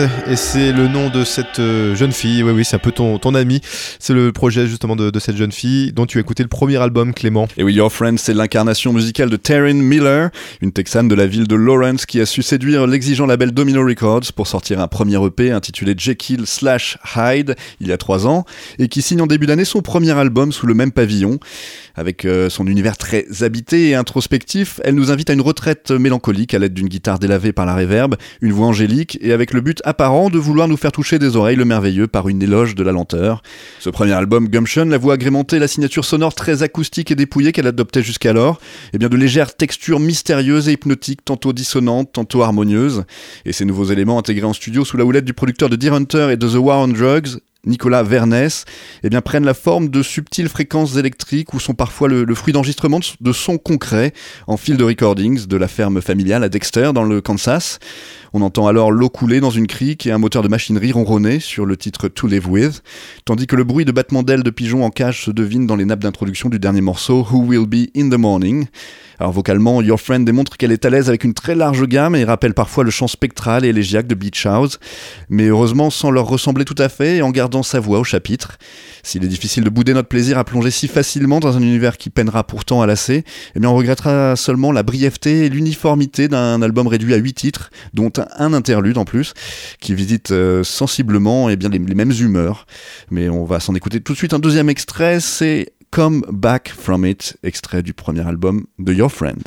Friend, 0.02 0.21
et 0.32 0.36
c'est 0.36 0.72
le 0.72 0.88
nom 0.88 1.10
de 1.10 1.24
cette 1.24 1.58
euh, 1.58 1.94
jeune 1.94 2.12
fille. 2.12 2.42
Oui, 2.42 2.52
oui, 2.52 2.64
c'est 2.64 2.76
un 2.76 2.78
peu 2.78 2.90
ton, 2.90 3.18
ton 3.18 3.34
ami. 3.34 3.60
C'est 3.98 4.14
le 4.14 4.32
projet 4.32 4.66
justement 4.66 4.96
de, 4.96 5.18
cette 5.18 5.36
jeune 5.36 5.52
fille 5.52 5.92
dont 5.92 6.06
tu 6.06 6.16
as 6.16 6.22
écouté 6.22 6.42
le 6.42 6.48
premier 6.48 6.78
album, 6.78 7.12
Clément. 7.12 7.48
Et 7.58 7.62
oui, 7.62 7.74
Your 7.74 7.92
Friend, 7.92 8.18
c'est 8.18 8.32
l'incarnation 8.32 8.94
musicale 8.94 9.28
de 9.28 9.36
Taryn 9.36 9.74
Miller, 9.74 10.30
une 10.62 10.72
Texane 10.72 11.06
de 11.06 11.14
la 11.14 11.26
ville 11.26 11.46
de 11.46 11.54
Lawrence 11.54 12.06
qui 12.06 12.18
a 12.18 12.24
su 12.24 12.40
séduire 12.40 12.86
l'exigeant 12.86 13.26
label 13.26 13.52
Domino 13.52 13.84
Records 13.86 14.32
pour 14.34 14.46
sortir 14.46 14.80
un 14.80 14.88
premier 14.88 15.22
EP 15.22 15.50
intitulé 15.50 15.92
Jekyll 15.98 16.46
slash 16.46 16.96
Hyde 17.14 17.54
il 17.80 17.88
y 17.88 17.92
a 17.92 17.98
trois 17.98 18.26
ans 18.26 18.46
et 18.78 18.88
qui 18.88 19.02
signe 19.02 19.20
en 19.20 19.26
début 19.26 19.46
d'année 19.46 19.66
son 19.66 19.82
premier 19.82 20.12
album 20.12 20.50
sous 20.50 20.66
le 20.66 20.72
même 20.72 20.92
pavillon. 20.92 21.40
Avec 21.94 22.24
euh, 22.24 22.48
son 22.48 22.66
univers 22.68 22.96
très 22.96 23.26
habité 23.42 23.90
et 23.90 23.94
introspectif, 23.94 24.80
elle 24.82 24.94
nous 24.94 25.10
invite 25.10 25.28
à 25.28 25.34
une 25.34 25.42
retraite 25.42 25.90
mélancolique 25.90 26.54
à 26.54 26.58
l'aide 26.58 26.72
d'une 26.72 26.88
guitare 26.88 27.18
délavée 27.18 27.52
par 27.52 27.66
la 27.66 27.74
réverb, 27.74 28.16
une 28.40 28.52
voix 28.52 28.68
angélique 28.68 29.18
et 29.20 29.34
avec 29.34 29.52
le 29.52 29.60
but 29.60 29.82
apparent 29.84 30.21
de 30.30 30.38
vouloir 30.38 30.68
nous 30.68 30.76
faire 30.76 30.92
toucher 30.92 31.18
des 31.18 31.36
oreilles 31.36 31.56
le 31.56 31.64
merveilleux 31.64 32.06
par 32.06 32.28
une 32.28 32.42
éloge 32.42 32.74
de 32.74 32.82
la 32.82 32.92
lenteur. 32.92 33.42
Ce 33.80 33.90
premier 33.90 34.12
album, 34.12 34.48
Gumption, 34.48 34.84
la 34.84 34.98
voix 34.98 35.14
agrémentée, 35.14 35.58
la 35.58 35.68
signature 35.68 36.04
sonore 36.04 36.34
très 36.34 36.62
acoustique 36.62 37.10
et 37.10 37.14
dépouillée 37.14 37.52
qu'elle 37.52 37.66
adoptait 37.66 38.02
jusqu'alors, 38.02 38.60
et 38.92 38.98
bien 38.98 39.08
de 39.08 39.16
légères 39.16 39.56
textures 39.56 40.00
mystérieuses 40.00 40.68
et 40.68 40.72
hypnotiques, 40.72 41.24
tantôt 41.24 41.52
dissonantes, 41.52 42.12
tantôt 42.12 42.42
harmonieuses. 42.42 43.04
Et 43.44 43.52
ces 43.52 43.64
nouveaux 43.64 43.86
éléments 43.86 44.18
intégrés 44.18 44.46
en 44.46 44.52
studio 44.52 44.84
sous 44.84 44.96
la 44.96 45.04
houlette 45.04 45.24
du 45.24 45.34
producteur 45.34 45.68
de 45.68 45.76
Deer 45.76 45.94
Hunter 45.94 46.28
et 46.32 46.36
de 46.36 46.48
The 46.48 46.56
War 46.56 46.80
on 46.80 46.88
Drugs, 46.88 47.38
Nicolas 47.64 48.02
Vernès, 48.02 48.64
eh 49.04 49.08
bien, 49.08 49.20
prennent 49.20 49.44
la 49.44 49.54
forme 49.54 49.88
de 49.88 50.02
subtiles 50.02 50.48
fréquences 50.48 50.96
électriques 50.96 51.54
ou 51.54 51.60
sont 51.60 51.74
parfois 51.74 52.08
le, 52.08 52.34
fruit 52.34 52.52
d'enregistrements 52.52 52.98
de, 52.98 53.06
de 53.20 53.32
sons 53.32 53.58
concrets 53.58 54.12
en 54.48 54.56
fil 54.56 54.76
de 54.76 54.82
recordings 54.82 55.46
de 55.46 55.56
la 55.56 55.68
ferme 55.68 56.02
familiale 56.02 56.42
à 56.42 56.48
Dexter 56.48 56.90
dans 56.92 57.04
le 57.04 57.20
Kansas. 57.20 57.78
On 58.34 58.40
entend 58.40 58.66
alors 58.66 58.90
l'eau 58.90 59.10
couler 59.10 59.40
dans 59.40 59.50
une 59.50 59.66
crique 59.66 60.06
et 60.06 60.10
un 60.10 60.16
moteur 60.16 60.42
de 60.42 60.48
machinerie 60.48 60.90
ronronner 60.90 61.38
sur 61.38 61.66
le 61.66 61.76
titre 61.76 62.08
To 62.08 62.26
Live 62.26 62.48
With, 62.48 62.82
tandis 63.26 63.46
que 63.46 63.56
le 63.56 63.64
bruit 63.64 63.84
de 63.84 63.92
battement 63.92 64.22
d'ailes 64.22 64.42
de 64.42 64.50
pigeons 64.50 64.84
en 64.84 64.90
cage 64.90 65.24
se 65.24 65.30
devine 65.30 65.66
dans 65.66 65.76
les 65.76 65.84
nappes 65.84 66.00
d'introduction 66.00 66.48
du 66.48 66.58
dernier 66.58 66.80
morceau 66.80 67.26
Who 67.30 67.44
Will 67.44 67.66
Be 67.66 67.90
in 67.94 68.08
the 68.08 68.18
Morning. 68.18 68.68
Alors 69.18 69.32
vocalement, 69.32 69.82
Your 69.82 70.00
Friend 70.00 70.24
démontre 70.24 70.56
qu'elle 70.56 70.72
est 70.72 70.84
à 70.84 70.90
l'aise 70.90 71.08
avec 71.08 71.24
une 71.24 71.34
très 71.34 71.54
large 71.54 71.86
gamme 71.86 72.16
et 72.16 72.24
rappelle 72.24 72.54
parfois 72.54 72.84
le 72.84 72.90
chant 72.90 73.06
spectral 73.06 73.64
et 73.64 73.68
élégiaque 73.68 74.06
de 74.06 74.14
Beach 74.14 74.46
House, 74.46 74.80
mais 75.28 75.46
heureusement 75.46 75.90
sans 75.90 76.10
leur 76.10 76.26
ressembler 76.26 76.64
tout 76.64 76.74
à 76.78 76.88
fait 76.88 77.18
et 77.18 77.22
en 77.22 77.30
gardant 77.30 77.62
sa 77.62 77.80
voix 77.80 78.00
au 78.00 78.04
chapitre. 78.04 78.58
S'il 79.02 79.22
est 79.24 79.28
difficile 79.28 79.62
de 79.62 79.70
bouder 79.70 79.94
notre 79.94 80.08
plaisir 80.08 80.38
à 80.38 80.44
plonger 80.44 80.70
si 80.70 80.88
facilement 80.88 81.38
dans 81.38 81.56
un 81.56 81.60
univers 81.60 81.98
qui 81.98 82.08
peinera 82.08 82.44
pourtant 82.44 82.82
à 82.82 82.86
lasser, 82.86 83.24
eh 83.54 83.60
bien 83.60 83.68
on 83.68 83.76
regrettera 83.76 84.36
seulement 84.36 84.72
la 84.72 84.82
brièveté 84.82 85.44
et 85.44 85.48
l'uniformité 85.48 86.28
d'un 86.28 86.62
album 86.62 86.86
réduit 86.86 87.12
à 87.12 87.18
8 87.18 87.34
titres, 87.34 87.70
dont 87.94 88.10
un 88.36 88.52
interlude 88.52 88.98
en 88.98 89.04
plus, 89.04 89.34
qui 89.80 89.94
visite 89.94 90.30
euh, 90.30 90.64
sensiblement 90.64 91.48
eh 91.48 91.56
bien, 91.56 91.68
les, 91.68 91.78
les 91.78 91.94
mêmes 91.94 92.12
humeurs. 92.12 92.66
Mais 93.10 93.28
on 93.28 93.44
va 93.44 93.60
s'en 93.60 93.74
écouter 93.74 94.00
tout 94.00 94.12
de 94.12 94.18
suite 94.18 94.34
un 94.34 94.38
deuxième 94.38 94.68
extrait, 94.68 95.20
c'est 95.20 95.72
Come 95.90 96.24
Back 96.30 96.72
From 96.76 97.04
It, 97.04 97.36
extrait 97.42 97.82
du 97.82 97.92
premier 97.92 98.26
album 98.26 98.64
de 98.78 98.94
Your 98.94 99.12
Friend. 99.12 99.42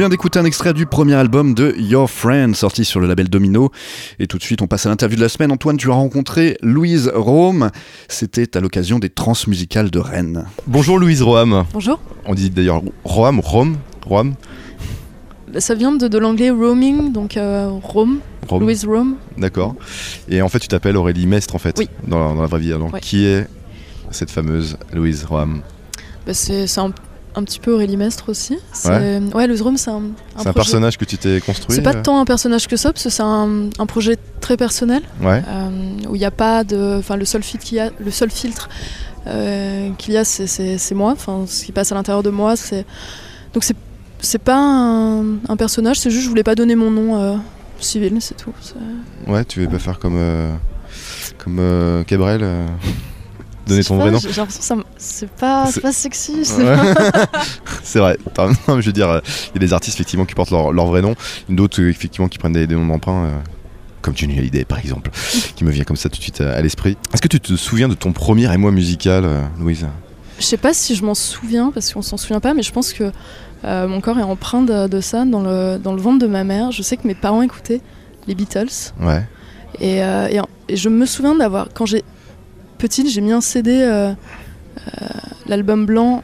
Vient 0.00 0.08
d'écouter 0.08 0.38
un 0.38 0.46
extrait 0.46 0.72
du 0.72 0.86
premier 0.86 1.12
album 1.12 1.52
de 1.52 1.74
Your 1.76 2.08
Friend, 2.08 2.56
sorti 2.56 2.86
sur 2.86 3.00
le 3.00 3.06
label 3.06 3.28
Domino. 3.28 3.70
Et 4.18 4.26
tout 4.26 4.38
de 4.38 4.42
suite, 4.42 4.62
on 4.62 4.66
passe 4.66 4.86
à 4.86 4.88
l'interview 4.88 5.16
de 5.16 5.20
la 5.20 5.28
semaine. 5.28 5.52
Antoine, 5.52 5.76
tu 5.76 5.90
as 5.90 5.94
rencontré 5.94 6.56
Louise 6.62 7.12
Rome. 7.14 7.70
C'était 8.08 8.56
à 8.56 8.60
l'occasion 8.60 8.98
des 8.98 9.10
transmusicales 9.10 9.90
de 9.90 9.98
Rennes. 9.98 10.46
Bonjour 10.66 10.98
Louise 10.98 11.20
Roham. 11.20 11.66
Bonjour. 11.74 12.00
On 12.24 12.32
dit 12.34 12.48
d'ailleurs 12.48 12.82
ou 12.82 12.94
Rome 13.04 13.40
Roham 14.06 14.34
Ça 15.58 15.74
vient 15.74 15.92
de, 15.92 16.08
de 16.08 16.16
l'anglais 16.16 16.48
roaming, 16.48 17.12
donc 17.12 17.36
euh, 17.36 17.68
Rome, 17.82 18.20
Rome. 18.48 18.62
Louise 18.62 18.86
Rome. 18.86 19.16
D'accord. 19.36 19.74
Et 20.30 20.40
en 20.40 20.48
fait, 20.48 20.60
tu 20.60 20.68
t'appelles 20.68 20.96
Aurélie 20.96 21.26
Mestre 21.26 21.54
en 21.54 21.58
fait, 21.58 21.76
Oui. 21.78 21.90
dans, 22.08 22.18
la, 22.18 22.34
dans 22.34 22.40
la 22.40 22.46
vraie 22.46 22.60
vie. 22.60 22.72
Alors, 22.72 22.90
Ouais. 22.94 23.00
qui 23.00 23.26
est 23.26 23.46
cette 24.10 24.30
fameuse 24.30 24.78
Louise 24.94 25.26
Roham 25.26 25.60
Bah, 26.26 26.32
c'est 26.32 26.66
c'est 26.66 26.80
un, 26.80 26.90
un 27.34 27.44
petit 27.44 27.60
peu 27.60 27.72
Aurélie 27.72 27.96
Mestre 27.96 28.28
aussi. 28.28 28.58
C'est- 28.72 29.20
Ouais, 29.34 29.46
Louise 29.46 29.62
Rome, 29.62 29.76
c'est 29.76 29.90
un, 29.90 29.96
un 30.36 30.42
C'est 30.42 30.48
un 30.48 30.52
personnage 30.52 30.98
que 30.98 31.04
tu 31.04 31.16
t'es 31.16 31.40
construit 31.40 31.74
C'est 31.76 31.82
pas 31.82 31.94
euh 31.94 32.02
tant 32.02 32.20
un 32.20 32.24
personnage 32.24 32.66
que 32.66 32.76
ça, 32.76 32.92
parce 32.92 33.04
que 33.04 33.10
c'est 33.10 33.22
un, 33.22 33.70
un 33.78 33.86
projet 33.86 34.16
très 34.40 34.56
personnel, 34.56 35.02
Ouais. 35.22 35.42
euh, 35.48 35.68
où 36.08 36.16
il 36.16 36.18
n'y 36.18 36.24
a 36.24 36.30
pas 36.30 36.64
de. 36.64 36.96
Enfin, 36.98 37.16
le 37.16 37.24
seul 37.24 37.42
filtre 37.42 37.64
qu'il 37.64 37.78
y 37.78 37.80
a, 37.80 37.90
le 37.98 38.10
seul 38.10 38.30
filtre 38.30 38.68
euh, 39.26 39.90
qu'il 39.98 40.14
y 40.14 40.16
a, 40.16 40.24
c'est- 40.24 40.46
moi. 40.94 41.12
Enfin, 41.12 41.44
ce 41.46 41.64
qui 41.64 41.72
passe 41.72 41.92
à 41.92 41.94
l'intérieur 41.94 42.22
de 42.22 42.30
moi, 42.30 42.56
c'est. 42.56 42.84
Donc 43.54 43.64
c'est 43.64 43.76
c'est 44.22 44.38
pas 44.42 44.58
un, 44.58 45.56
personnage, 45.56 45.98
c'est 45.98 46.10
juste 46.10 46.24
je 46.24 46.28
voulais 46.28 46.42
pas 46.42 46.54
donner 46.54 46.74
mon 46.74 46.90
nom 46.90 47.18
euh, 47.20 47.36
civil, 47.80 48.16
c'est 48.20 48.36
tout. 48.36 48.52
Ouais, 49.26 49.44
tu 49.46 49.60
veux 49.60 49.68
pas 49.68 49.78
faire 49.78 49.98
comme 49.98 50.16
euh, 50.18 50.52
comme 51.38 51.56
euh, 51.58 52.04
Cabrel 52.04 52.40
euh, 52.42 52.66
donner 53.66 53.84
ton 53.84 53.96
vrai 53.98 54.10
nom 54.10 54.18
J'ai 54.18 54.28
l'impression 54.32 54.78
que 54.78 54.82
c'est 54.98 55.30
pas, 55.30 55.68
pas 55.82 55.92
sexy. 55.92 56.44
c'est 56.44 56.62
Ouais. 56.62 56.76
pas- 56.94 57.28
C'est 57.82 57.98
vrai. 57.98 58.16
Non, 58.68 58.76
mais 58.76 58.82
je 58.82 58.86
veux 58.86 58.92
dire, 58.92 59.08
euh, 59.08 59.20
il 59.54 59.60
y 59.60 59.64
a 59.64 59.66
des 59.66 59.72
artistes 59.72 59.96
effectivement 59.96 60.24
qui 60.24 60.34
portent 60.34 60.50
leur, 60.50 60.72
leur 60.72 60.86
vrai 60.86 61.02
nom, 61.02 61.14
d'autres 61.48 61.80
euh, 61.82 61.88
effectivement 61.90 62.28
qui 62.28 62.38
prennent 62.38 62.52
des, 62.52 62.66
des 62.66 62.74
noms 62.74 62.86
d'emprunt. 62.86 63.24
euh, 63.26 63.30
comme 64.02 64.16
Johnny 64.16 64.38
Hallyday 64.38 64.64
par 64.64 64.78
exemple, 64.78 65.10
qui 65.56 65.62
me 65.64 65.70
vient 65.70 65.84
comme 65.84 65.96
ça 65.96 66.08
tout 66.08 66.16
de 66.16 66.22
suite 66.22 66.40
à, 66.40 66.52
à 66.54 66.60
l'esprit. 66.62 66.96
Est-ce 67.12 67.20
que 67.20 67.28
tu 67.28 67.38
te 67.38 67.54
souviens 67.56 67.86
de 67.88 67.94
ton 67.94 68.12
premier 68.12 68.52
émoi 68.52 68.70
musical, 68.70 69.24
euh, 69.26 69.42
Louise? 69.58 69.86
Je 70.38 70.44
sais 70.44 70.56
pas 70.56 70.72
si 70.72 70.94
je 70.94 71.04
m'en 71.04 71.14
souviens, 71.14 71.70
parce 71.70 71.92
qu'on 71.92 72.00
s'en 72.00 72.16
souvient 72.16 72.40
pas, 72.40 72.54
mais 72.54 72.62
je 72.62 72.72
pense 72.72 72.94
que 72.94 73.12
euh, 73.66 73.86
mon 73.86 74.00
corps 74.00 74.18
est 74.18 74.22
empreint 74.22 74.62
de, 74.62 74.88
de 74.88 75.00
ça 75.02 75.26
dans 75.26 75.42
le, 75.42 75.76
dans 75.76 75.92
le 75.92 76.00
ventre 76.00 76.18
de 76.18 76.26
ma 76.26 76.44
mère. 76.44 76.72
Je 76.72 76.80
sais 76.82 76.96
que 76.96 77.06
mes 77.06 77.14
parents 77.14 77.42
écoutaient 77.42 77.82
les 78.26 78.34
Beatles. 78.34 78.68
Ouais. 79.02 79.22
Et, 79.80 80.02
euh, 80.02 80.28
et 80.30 80.40
et 80.72 80.76
je 80.76 80.88
me 80.88 81.04
souviens 81.04 81.34
d'avoir, 81.34 81.68
quand 81.74 81.84
j'ai 81.84 82.02
petite, 82.80 83.08
j'ai 83.08 83.20
mis 83.20 83.32
un 83.32 83.40
CD, 83.40 83.82
euh, 83.82 84.10
euh, 84.10 85.06
l'album 85.46 85.86
blanc. 85.86 86.22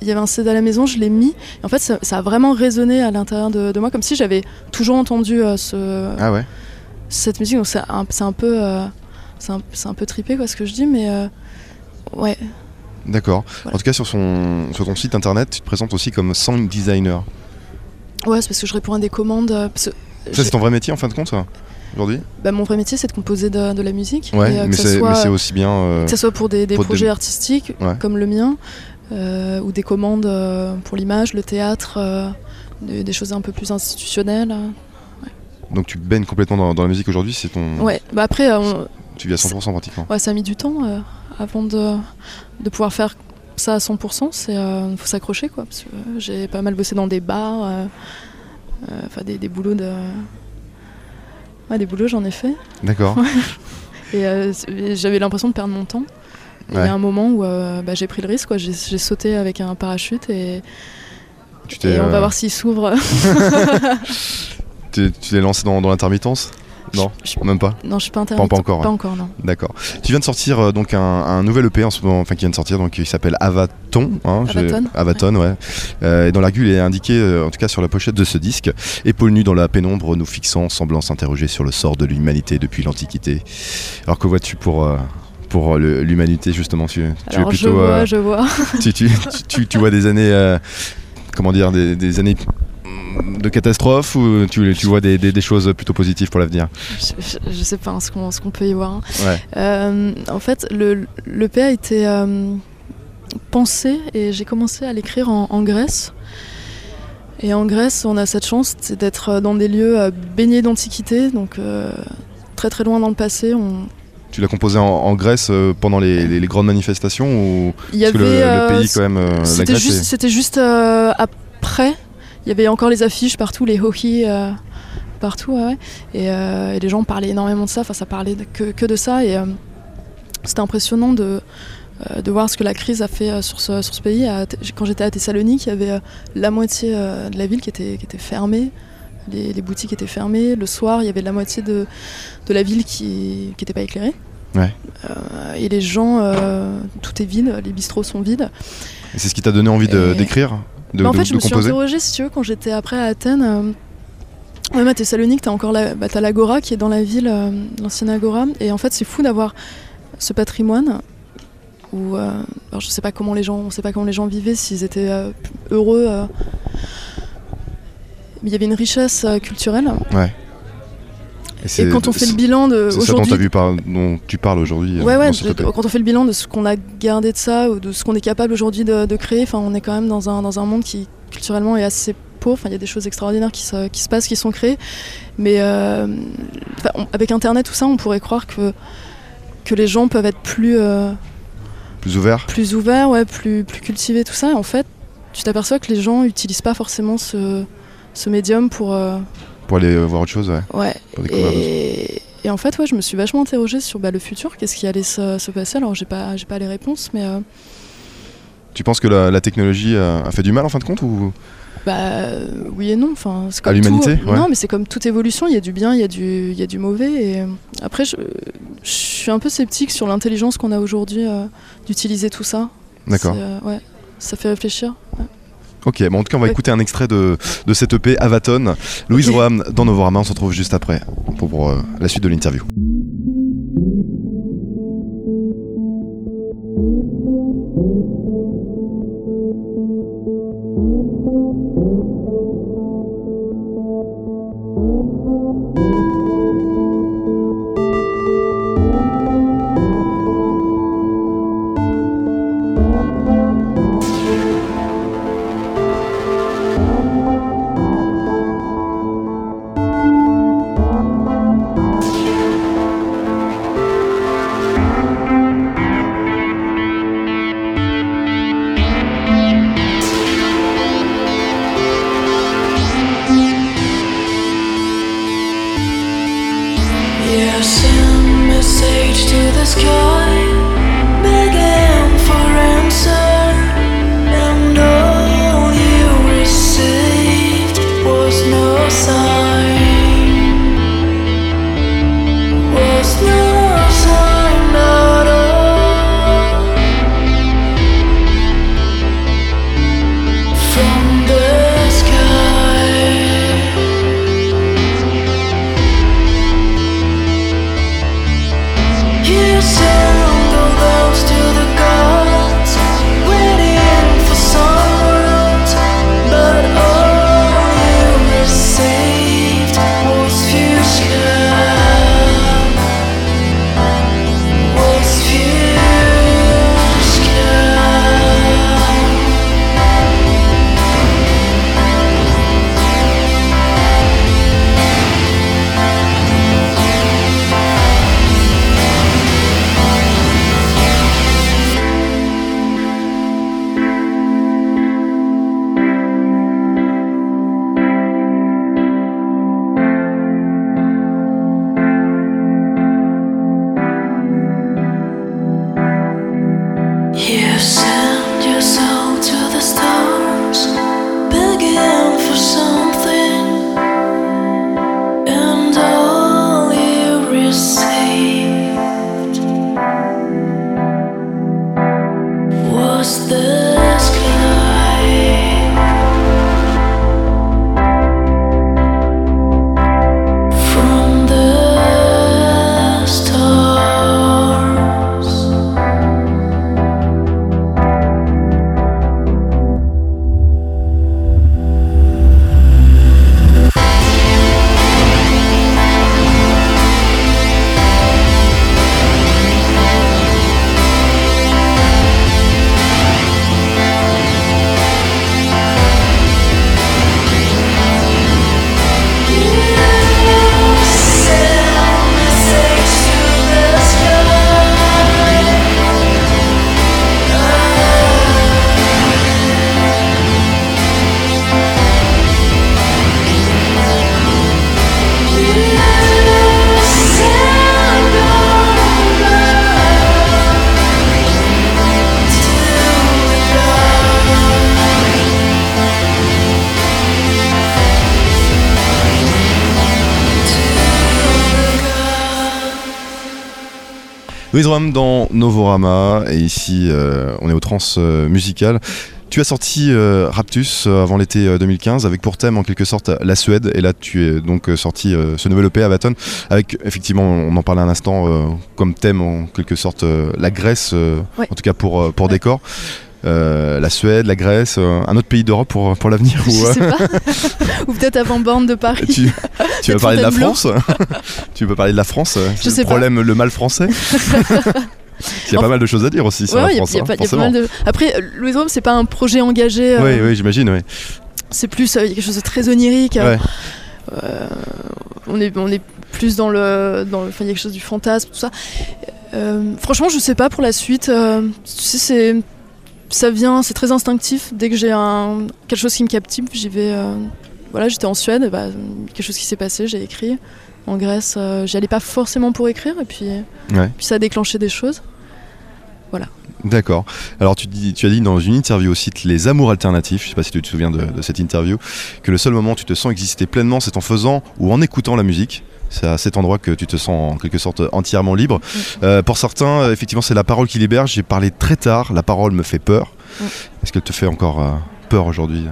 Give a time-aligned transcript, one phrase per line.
[0.00, 1.30] Il y avait un CD à la maison, je l'ai mis.
[1.30, 4.14] Et en fait, ça, ça a vraiment résonné à l'intérieur de, de moi, comme si
[4.16, 6.44] j'avais toujours entendu euh, ce, Ah ouais.
[7.08, 7.56] cette musique.
[7.56, 8.60] Donc c'est un, un peu,
[9.38, 11.08] c'est un, un peu trippé quoi ce que je dis, mais
[12.12, 12.36] ouais.
[13.06, 13.44] D'accord.
[13.62, 13.74] Voilà.
[13.76, 16.68] En tout cas, sur, son, sur ton site internet, tu te présentes aussi comme sound
[16.68, 17.24] designer.
[18.26, 19.70] Ouais, c'est parce que je réponds à des commandes.
[19.74, 19.90] Ça,
[20.32, 21.32] c'est ton vrai métier en fin de compte,
[21.94, 24.30] aujourd'hui bah, mon vrai métier, c'est de composer de, de la musique.
[24.34, 25.70] Ouais, Et, euh, mais c'est c'est aussi bien.
[25.70, 27.94] euh, Que ce soit pour des, des pour des- projets artistiques Ouais.
[27.98, 28.56] comme le mien,
[29.12, 30.30] euh, ou des commandes
[30.84, 31.98] pour l'image, le théâtre,
[32.82, 34.54] des, des choses un peu plus institutionnelles.
[35.74, 37.78] Donc tu baignes complètement dans, dans la musique aujourd'hui, c'est ton.
[37.80, 38.86] Ouais, bah après, on-
[39.16, 40.06] Tu vis à 100% pratiquement.
[40.08, 41.02] ouais, ça a mis du temps
[41.38, 41.96] avant de,
[42.60, 43.16] de pouvoir faire
[43.56, 44.90] ça à 100%.
[44.92, 45.64] Il faut s'accrocher, quoi.
[45.64, 47.70] Parce que j'ai pas mal bossé dans des bars,
[49.06, 49.90] enfin des, des boulots de.
[51.70, 52.54] Ouais, des boulots, j'en ai fait.
[52.82, 53.16] D'accord.
[54.14, 56.04] Et euh, et j'avais l'impression de perdre mon temps.
[56.70, 58.56] Il y a un moment où euh, bah, j'ai pris le risque.
[58.56, 60.62] J'ai, sauté avec un parachute et,
[61.66, 62.94] Tu t'es, et on euh, va voir s'il s'ouvre.
[64.92, 66.50] tu tu t'es lancé dans, dans l'intermittence?
[66.94, 67.74] Non, Je- même pas.
[67.84, 68.50] non, je suis pas intermittent.
[68.50, 68.80] pas encore.
[68.82, 69.28] Pas encore, non.
[69.44, 69.74] D'accord.
[70.02, 72.40] Tu viens de sortir euh, donc un, un nouvel EP en ce moment, enfin qui
[72.40, 74.10] vient de sortir, donc il s'appelle Avaton.
[74.24, 75.54] hein, Avaton, Avaton, ouais.
[76.02, 78.24] Euh, et dans l'argu, il est indiqué, euh, en tout cas sur la pochette de
[78.24, 78.70] ce disque,
[79.04, 82.82] épaules nues dans la pénombre, nous fixant, semblant s'interroger sur le sort de l'humanité depuis
[82.82, 83.42] l'Antiquité.
[84.06, 84.88] Alors que vois-tu pour
[85.48, 86.86] pour l'humanité justement?
[86.86, 88.46] Tu, tu es Alors je plutôt, vois, je vois.
[88.82, 90.56] tu, tu, tu- vois des années,
[91.34, 92.36] comment dire, des, des années
[93.40, 96.68] de catastrophe ou tu, tu vois des, des- des choses plutôt positives pour l'avenir
[96.98, 98.92] je, je- je sais pas hein, ce qu'on, peut y voir.
[98.94, 99.00] hein.
[99.24, 99.40] Ouais.
[99.56, 102.54] Euh, en fait, le, le P a été euh,
[103.50, 106.12] pensé et j'ai commencé à l'écrire en, en Grèce.
[107.40, 111.30] Et en Grèce, on a cette chance c'est d'être dans des lieux euh, baignés d'antiquité,
[111.30, 111.92] donc euh,
[112.56, 113.54] très très loin dans le passé.
[113.54, 113.86] On...
[114.32, 117.26] Tu l'as composé en, en Grèce euh, pendant les, les- les grandes manifestations
[117.68, 121.12] ou Il y que le, pays quand même, euh, C'était juste, est- c'était juste euh,
[121.16, 121.94] après.
[122.48, 124.50] Il y avait encore les affiches partout, les hockey euh,
[125.20, 125.78] partout, ouais, ouais.
[126.14, 127.82] Et, euh, et les gens parlaient énormément de ça.
[127.82, 129.22] Enfin, ça parlait que, que de ça.
[129.22, 129.44] Et euh,
[130.44, 131.42] c'était impressionnant de,
[132.24, 134.26] de voir ce que la crise a fait sur, ce, sur ce pays.
[134.74, 136.00] Quand j'étais à Thessalonique, il y avait
[136.34, 138.70] la moitié de la ville qui était, qui était fermée.
[139.30, 140.56] Les, les boutiques étaient fermées.
[140.56, 141.84] Le soir, il y avait la moitié de,
[142.46, 144.14] de la ville qui n'était pas éclairée.
[144.54, 144.74] Ouais.
[145.04, 148.48] Euh, et les gens, euh, tout est vide, les bistrots sont vides.
[149.14, 150.56] Et c'est ce qui t'a donné envie d'écrire,
[150.94, 152.70] de, Bah, en de- fait, je de me suis interrogée, si tu veux, quand j'étais
[152.72, 153.42] après à Athènes.
[153.42, 153.72] euh,
[154.74, 157.50] Même à Thessalonique, t'as encore la, bah, t'as l'Agora qui est dans la ville, euh,
[157.82, 158.44] l'ancienne Agora.
[158.60, 159.54] Et en fait, c'est fou d'avoir
[160.18, 161.00] ce patrimoine
[161.92, 164.26] où, euh, alors je sais pas comment les gens, on sait pas comment les gens
[164.26, 165.30] vivaient, s'ils étaient euh,
[165.70, 166.06] heureux.
[168.42, 169.90] Mais il y avait une richesse culturelle.
[170.12, 170.32] Ouais.
[171.64, 174.18] Et quand on fait le bilan de C'est ça dont, aujourd'hui, t'as vu par- dont
[174.26, 175.00] tu parles aujourd'hui.
[175.00, 177.36] euh, Ouais, ouais, de- quand on fait le bilan de ce qu'on a gardé de
[177.36, 179.92] ça, ou de ce qu'on est capable aujourd'hui de, de créer, enfin, on est quand
[179.94, 182.54] même dans un, dans un monde qui culturellement est assez pauvre.
[182.54, 184.78] Enfin, il y a des choses extraordinaires qui se, qui se passent, qui sont créées.
[185.36, 186.06] Mais euh,
[186.94, 188.72] on- avec Internet, tout ça, on pourrait croire que,
[189.64, 191.10] que les gens peuvent être plus, euh,
[192.00, 194.50] Plus ouvert plus ouverts, ouais, plus, plus cultivés, tout ça.
[194.52, 194.86] Et en fait,
[195.32, 197.64] tu t'aperçois que les gens n'utilisent pas forcément ce,
[198.14, 198.94] ce médium pour.
[198.94, 199.18] euh,
[199.68, 200.62] pour aller euh, voir autre chose, ouais.
[200.74, 200.94] ouais.
[201.14, 204.56] Pour Et, et en fait, ouais, je me suis vachement interrogée sur bah, le futur,
[204.56, 205.76] qu'est-ce qui allait se, se passer.
[205.78, 207.22] Alors, j'ai pas, j'ai pas les réponses, mais.
[207.24, 207.38] euh,
[208.74, 211.02] Tu penses que la, la technologie a, a fait du mal en fin de compte
[211.02, 211.32] ou?
[211.86, 213.10] Bah euh, oui et non.
[213.12, 214.28] Enfin, c'est comme l'humanité, tout.
[214.28, 214.36] ouais.
[214.36, 215.46] Non, mais c'est comme toute évolution.
[215.46, 217.12] Il y a du bien, il y a du, y a du mauvais.
[217.12, 217.46] Et euh,
[217.82, 218.16] après, je,
[218.82, 221.44] je suis un peu sceptique sur l'intelligence qu'on a aujourd'hui euh,
[221.86, 222.68] d'utiliser tout ça.
[223.06, 223.34] D'accord.
[223.36, 223.80] Euh, ouais,
[224.18, 224.94] ça fait réfléchir.
[225.88, 228.76] Ok, bon, en tout cas, on va écouter un extrait de, de cette EP Avaton.
[229.08, 229.34] Louise Ok.
[229.34, 231.00] Roham dans Novorama, on se retrouve juste après
[231.38, 232.62] pour, pour, euh, la suite de l'interview.
[444.66, 448.80] Roham dans Novorama, et ici, euh, on est au trans euh, musical.
[449.30, 453.10] Tu as sorti euh, Raptus avant l'été euh, 2015 avec pour thème en quelque sorte
[453.20, 456.14] la Suède et là tu es donc sorti ce nouvel EP Avaton
[456.48, 460.02] avec effectivement on en parlait un instant comme thème en quelque sorte
[460.38, 461.46] la Grèce Ouais.
[461.50, 462.32] en tout cas pour, pour Ouais.
[462.32, 462.60] décor
[463.24, 466.66] Euh, la Suède, la Grèce, euh, un autre pays d'Europe pour, pour l'avenir Je ou,
[466.66, 466.72] euh.
[467.88, 469.06] Ou peut-être avant Borne de Paris.
[469.12, 469.28] tu,
[469.82, 470.30] tu veux parler de la.
[470.30, 470.66] France
[471.54, 472.84] Tu veux parler de la France le pas.
[472.84, 473.88] problème, le mal français
[475.48, 476.76] Il y a pas mal de choses à dire aussi sur Ouais, la il y
[476.76, 477.50] a- France, il y a hein, pas- il y a pas forcément.
[477.50, 479.96] mal de- Après, Louise Rome, c'est pas un projet engagé.
[480.00, 480.78] Oui, oui, j'imagine, oui.
[481.50, 483.18] C'est plus quelque chose de très onirique.
[483.20, 483.36] Ouais.
[485.26, 485.80] on, est, on est
[486.12, 487.04] plus dans le.
[487.10, 488.50] Dans le enfin, il y a quelque chose du fantasme, tout ça.
[489.80, 491.10] Franchement, je sais pas pour la suite.
[491.10, 492.36] tu sais, c'est.
[493.10, 494.52] Ça vient, c'est très instinctif.
[494.52, 496.92] Dès que j'ai un, quelque chose qui me captive, j'y vais.
[496.92, 497.14] euh,
[497.72, 498.66] voilà, j'étais en Suède, et bah,
[499.14, 500.38] quelque chose qui s'est passé, j'ai écrit.
[500.86, 503.26] En Grèce, euh, j'y allais pas forcément pour écrire, et puis,
[503.74, 503.90] Ouais.
[503.96, 505.02] puis ça a déclenché des choses.
[506.64, 507.04] D'accord.
[507.38, 510.30] Alors tu, dis, tu as dit dans une interview au site Les Amours Alternatifs, je
[510.30, 511.76] sais pas si tu te souviens de, de cette interview,
[512.24, 514.80] que le seul moment où tu te sens exister pleinement, c'est en faisant ou en
[514.82, 515.62] écoutant la musique.
[515.90, 518.60] C'est à cet endroit que tu te sens en quelque sorte entièrement libre.
[519.02, 521.06] Euh, pour certains, euh, effectivement, c'est la parole qui libère.
[521.06, 523.12] J'ai parlé très tard, la parole me fait peur.
[523.40, 523.44] Mm.
[523.82, 524.72] Est-ce qu'elle te fait encore euh,
[525.08, 525.64] peur aujourd'hui,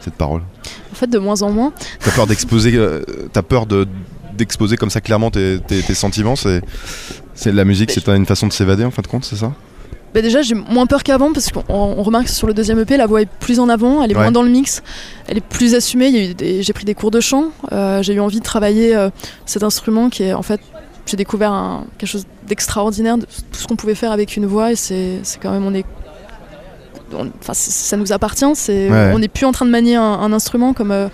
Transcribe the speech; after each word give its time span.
cette 0.00 0.14
parole? 0.14 0.42
En 0.92 0.94
fait, 0.94 1.06
de 1.08 1.18
moins 1.18 1.42
en 1.42 1.50
moins. 1.50 1.72
T'as 2.00 2.10
peur 2.12 2.26
d'exposer, 2.26 2.78
t'as 3.32 3.42
peur 3.42 3.66
de 3.66 3.86
d'exposer 4.36 4.76
comme 4.76 4.90
ça 4.90 5.00
clairement 5.00 5.32
tes, 5.32 5.58
tes- 5.66 5.82
tes 5.82 5.94
sentiments. 5.94 6.36
C'est, 6.36 6.62
c'est 7.34 7.50
la 7.50 7.64
musique, 7.64 7.90
c'est 7.90 8.08
une 8.08 8.24
façon 8.24 8.46
de 8.46 8.52
s'évader 8.52 8.84
en 8.84 8.92
fin 8.92 9.02
de 9.02 9.08
compte, 9.08 9.24
c'est 9.24 9.34
ça? 9.36 9.52
Bah 10.18 10.22
déjà, 10.22 10.42
j'ai 10.42 10.56
moins 10.56 10.86
peur 10.86 11.04
qu'avant 11.04 11.32
parce 11.32 11.48
qu'on 11.52 11.62
on 11.68 12.02
remarque 12.02 12.24
que 12.24 12.32
sur 12.32 12.48
le 12.48 12.52
deuxième 12.52 12.80
EP, 12.80 12.96
la 12.96 13.06
voix 13.06 13.22
est 13.22 13.28
plus 13.30 13.60
en 13.60 13.68
avant, 13.68 14.02
elle 14.02 14.10
est 14.10 14.16
Ouais. 14.16 14.22
moins 14.22 14.32
dans 14.32 14.42
le 14.42 14.50
mix, 14.50 14.82
elle 15.28 15.36
est 15.36 15.40
plus 15.44 15.76
assumée. 15.76 16.34
J'ai 16.60 16.72
pris 16.72 16.84
des 16.84 16.96
cours 16.96 17.12
de 17.12 17.20
chant, 17.20 17.50
euh, 17.70 18.02
j'ai 18.02 18.14
eu 18.14 18.18
envie 18.20 18.40
de 18.40 18.44
travailler 18.44 18.96
euh, 18.96 19.10
cet 19.46 19.62
instrument 19.62 20.10
qui 20.10 20.24
est 20.24 20.32
en 20.32 20.42
fait, 20.42 20.60
j'ai 21.06 21.16
découvert 21.16 21.52
un- 21.52 21.84
quelque 21.98 22.08
chose 22.10 22.26
d'extraordinaire, 22.48 23.16
de 23.18 23.26
tout 23.26 23.60
ce 23.60 23.68
qu'on 23.68 23.76
pouvait 23.76 23.94
faire 23.94 24.10
avec 24.10 24.36
une 24.36 24.44
voix 24.46 24.72
et 24.72 24.74
c'est 24.74 25.20
quand 25.40 25.52
même 25.52 25.64
on 25.64 25.72
est, 25.72 25.84
on- 27.16 27.30
ça 27.52 27.96
nous 27.96 28.12
appartient. 28.12 28.44
C'est 28.54 28.90
Ouais. 28.90 29.12
on 29.14 29.20
n'est 29.20 29.28
plus 29.28 29.46
en 29.46 29.52
train 29.52 29.66
de 29.66 29.70
manier 29.70 29.94
un, 29.94 30.02
un 30.02 30.32
instrument 30.32 30.72
comme 30.74 30.90
euh, 30.90 31.06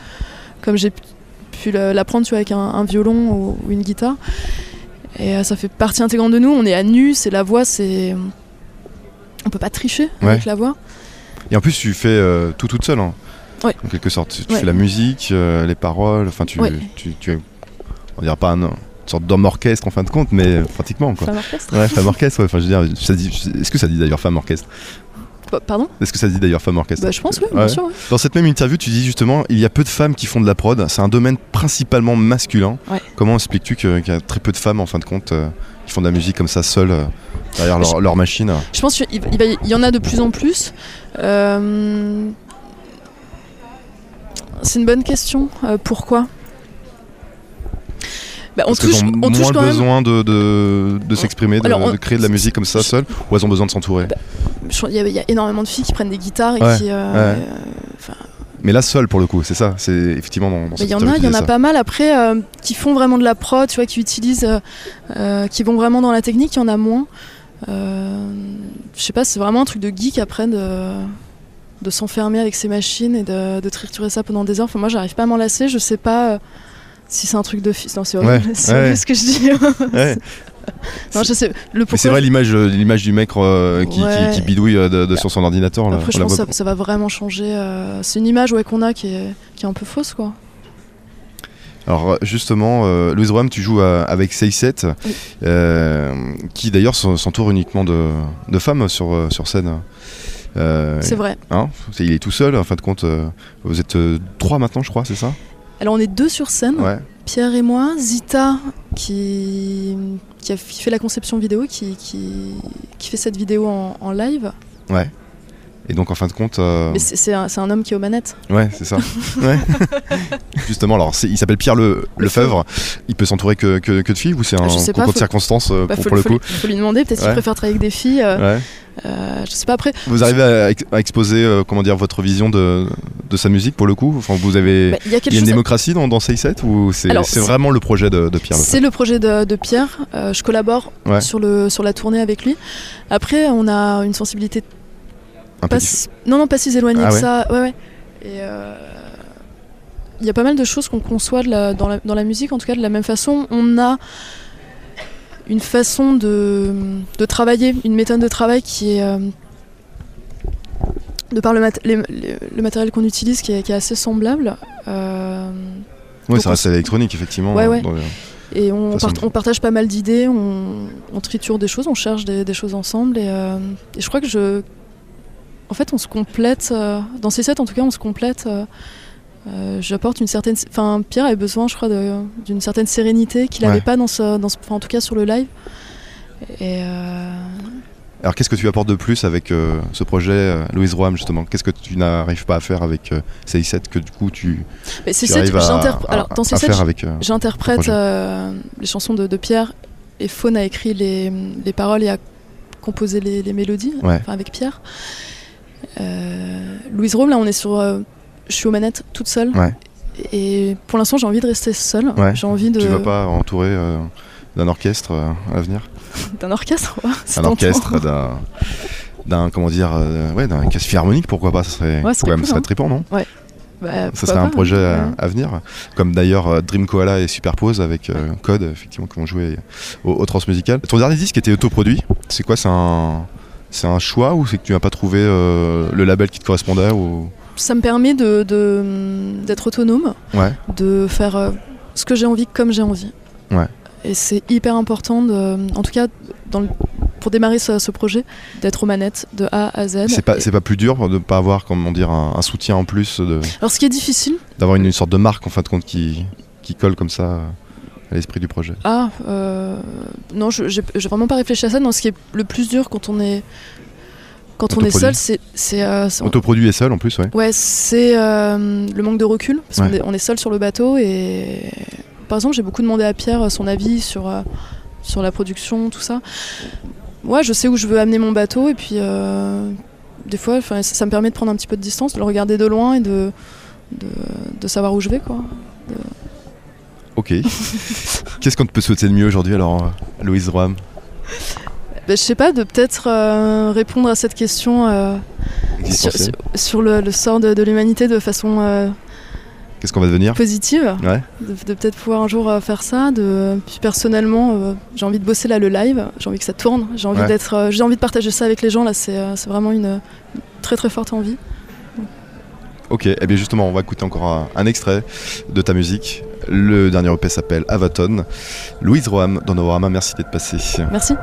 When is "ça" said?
5.45-5.57, 22.99-23.15, 23.79-23.87, 26.19-26.27, 36.49-36.63, 52.65-52.83, 59.55-59.75, 61.41-61.43, 74.09-74.23, 86.47-86.53, 86.53-86.65, 105.17-105.33, 118.87-118.97, 147.21-147.47, 166.41-166.51, 221.65-221.71, 224.15-224.27, 237.57-237.75, 257.09-257.41, 261.71-261.81, 276.01-276.21, 280.63-280.83, 280.85-281.05, 302.83-303.11, 306.45-306.53, 308.31-308.45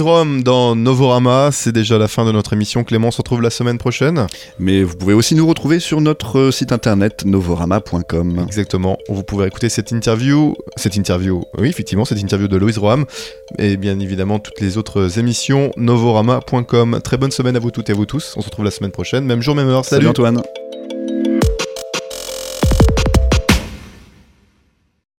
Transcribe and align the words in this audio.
Louise 0.00 0.12
Rome 0.12 0.42
dans 0.42 0.74
Novorama, 0.76 1.50
c'est 1.52 1.72
déjà 1.72 1.98
la 1.98 2.08
fin 2.08 2.24
de 2.24 2.32
notre 2.32 2.54
émission. 2.54 2.84
Clément 2.84 3.08
on 3.08 3.10
se 3.10 3.18
retrouve 3.18 3.42
la 3.42 3.50
semaine 3.50 3.76
prochaine. 3.76 4.28
Mais 4.58 4.82
vous 4.82 4.96
pouvez 4.96 5.12
aussi 5.12 5.34
nous 5.34 5.46
retrouver 5.46 5.78
sur 5.78 6.00
notre 6.00 6.38
euh, 6.38 6.50
site 6.50 6.72
internet 6.72 7.26
novorama.com. 7.26 8.42
Exactement. 8.46 8.96
Vous 9.10 9.22
pouvez 9.22 9.46
écouter 9.46 9.68
cette 9.68 9.90
interview, 9.90 10.54
cette 10.76 10.96
interview, 10.96 11.44
oui, 11.58 11.68
effectivement, 11.68 12.06
cette 12.06 12.20
interview 12.20 12.48
de 12.48 12.56
Louise 12.56 12.78
Roham, 12.78 13.04
et 13.58 13.76
bien 13.76 14.00
évidemment 14.00 14.38
toutes 14.38 14.60
les 14.60 14.78
autres 14.78 15.18
émissions, 15.18 15.70
novorama.com. 15.76 17.00
Très 17.04 17.18
bonne 17.18 17.30
semaine 17.30 17.56
à 17.56 17.58
vous 17.58 17.70
toutes 17.70 17.90
et 17.90 17.92
à 17.92 17.96
vous 17.96 18.06
tous. 18.06 18.32
On 18.38 18.40
se 18.40 18.46
retrouve 18.46 18.64
la 18.64 18.70
semaine 18.70 18.92
prochaine, 18.92 19.26
même 19.26 19.42
jour, 19.42 19.54
même 19.54 19.68
heure. 19.68 19.84
Salut 19.84 20.06
Salut. 20.06 20.08
Antoine. 20.08 20.42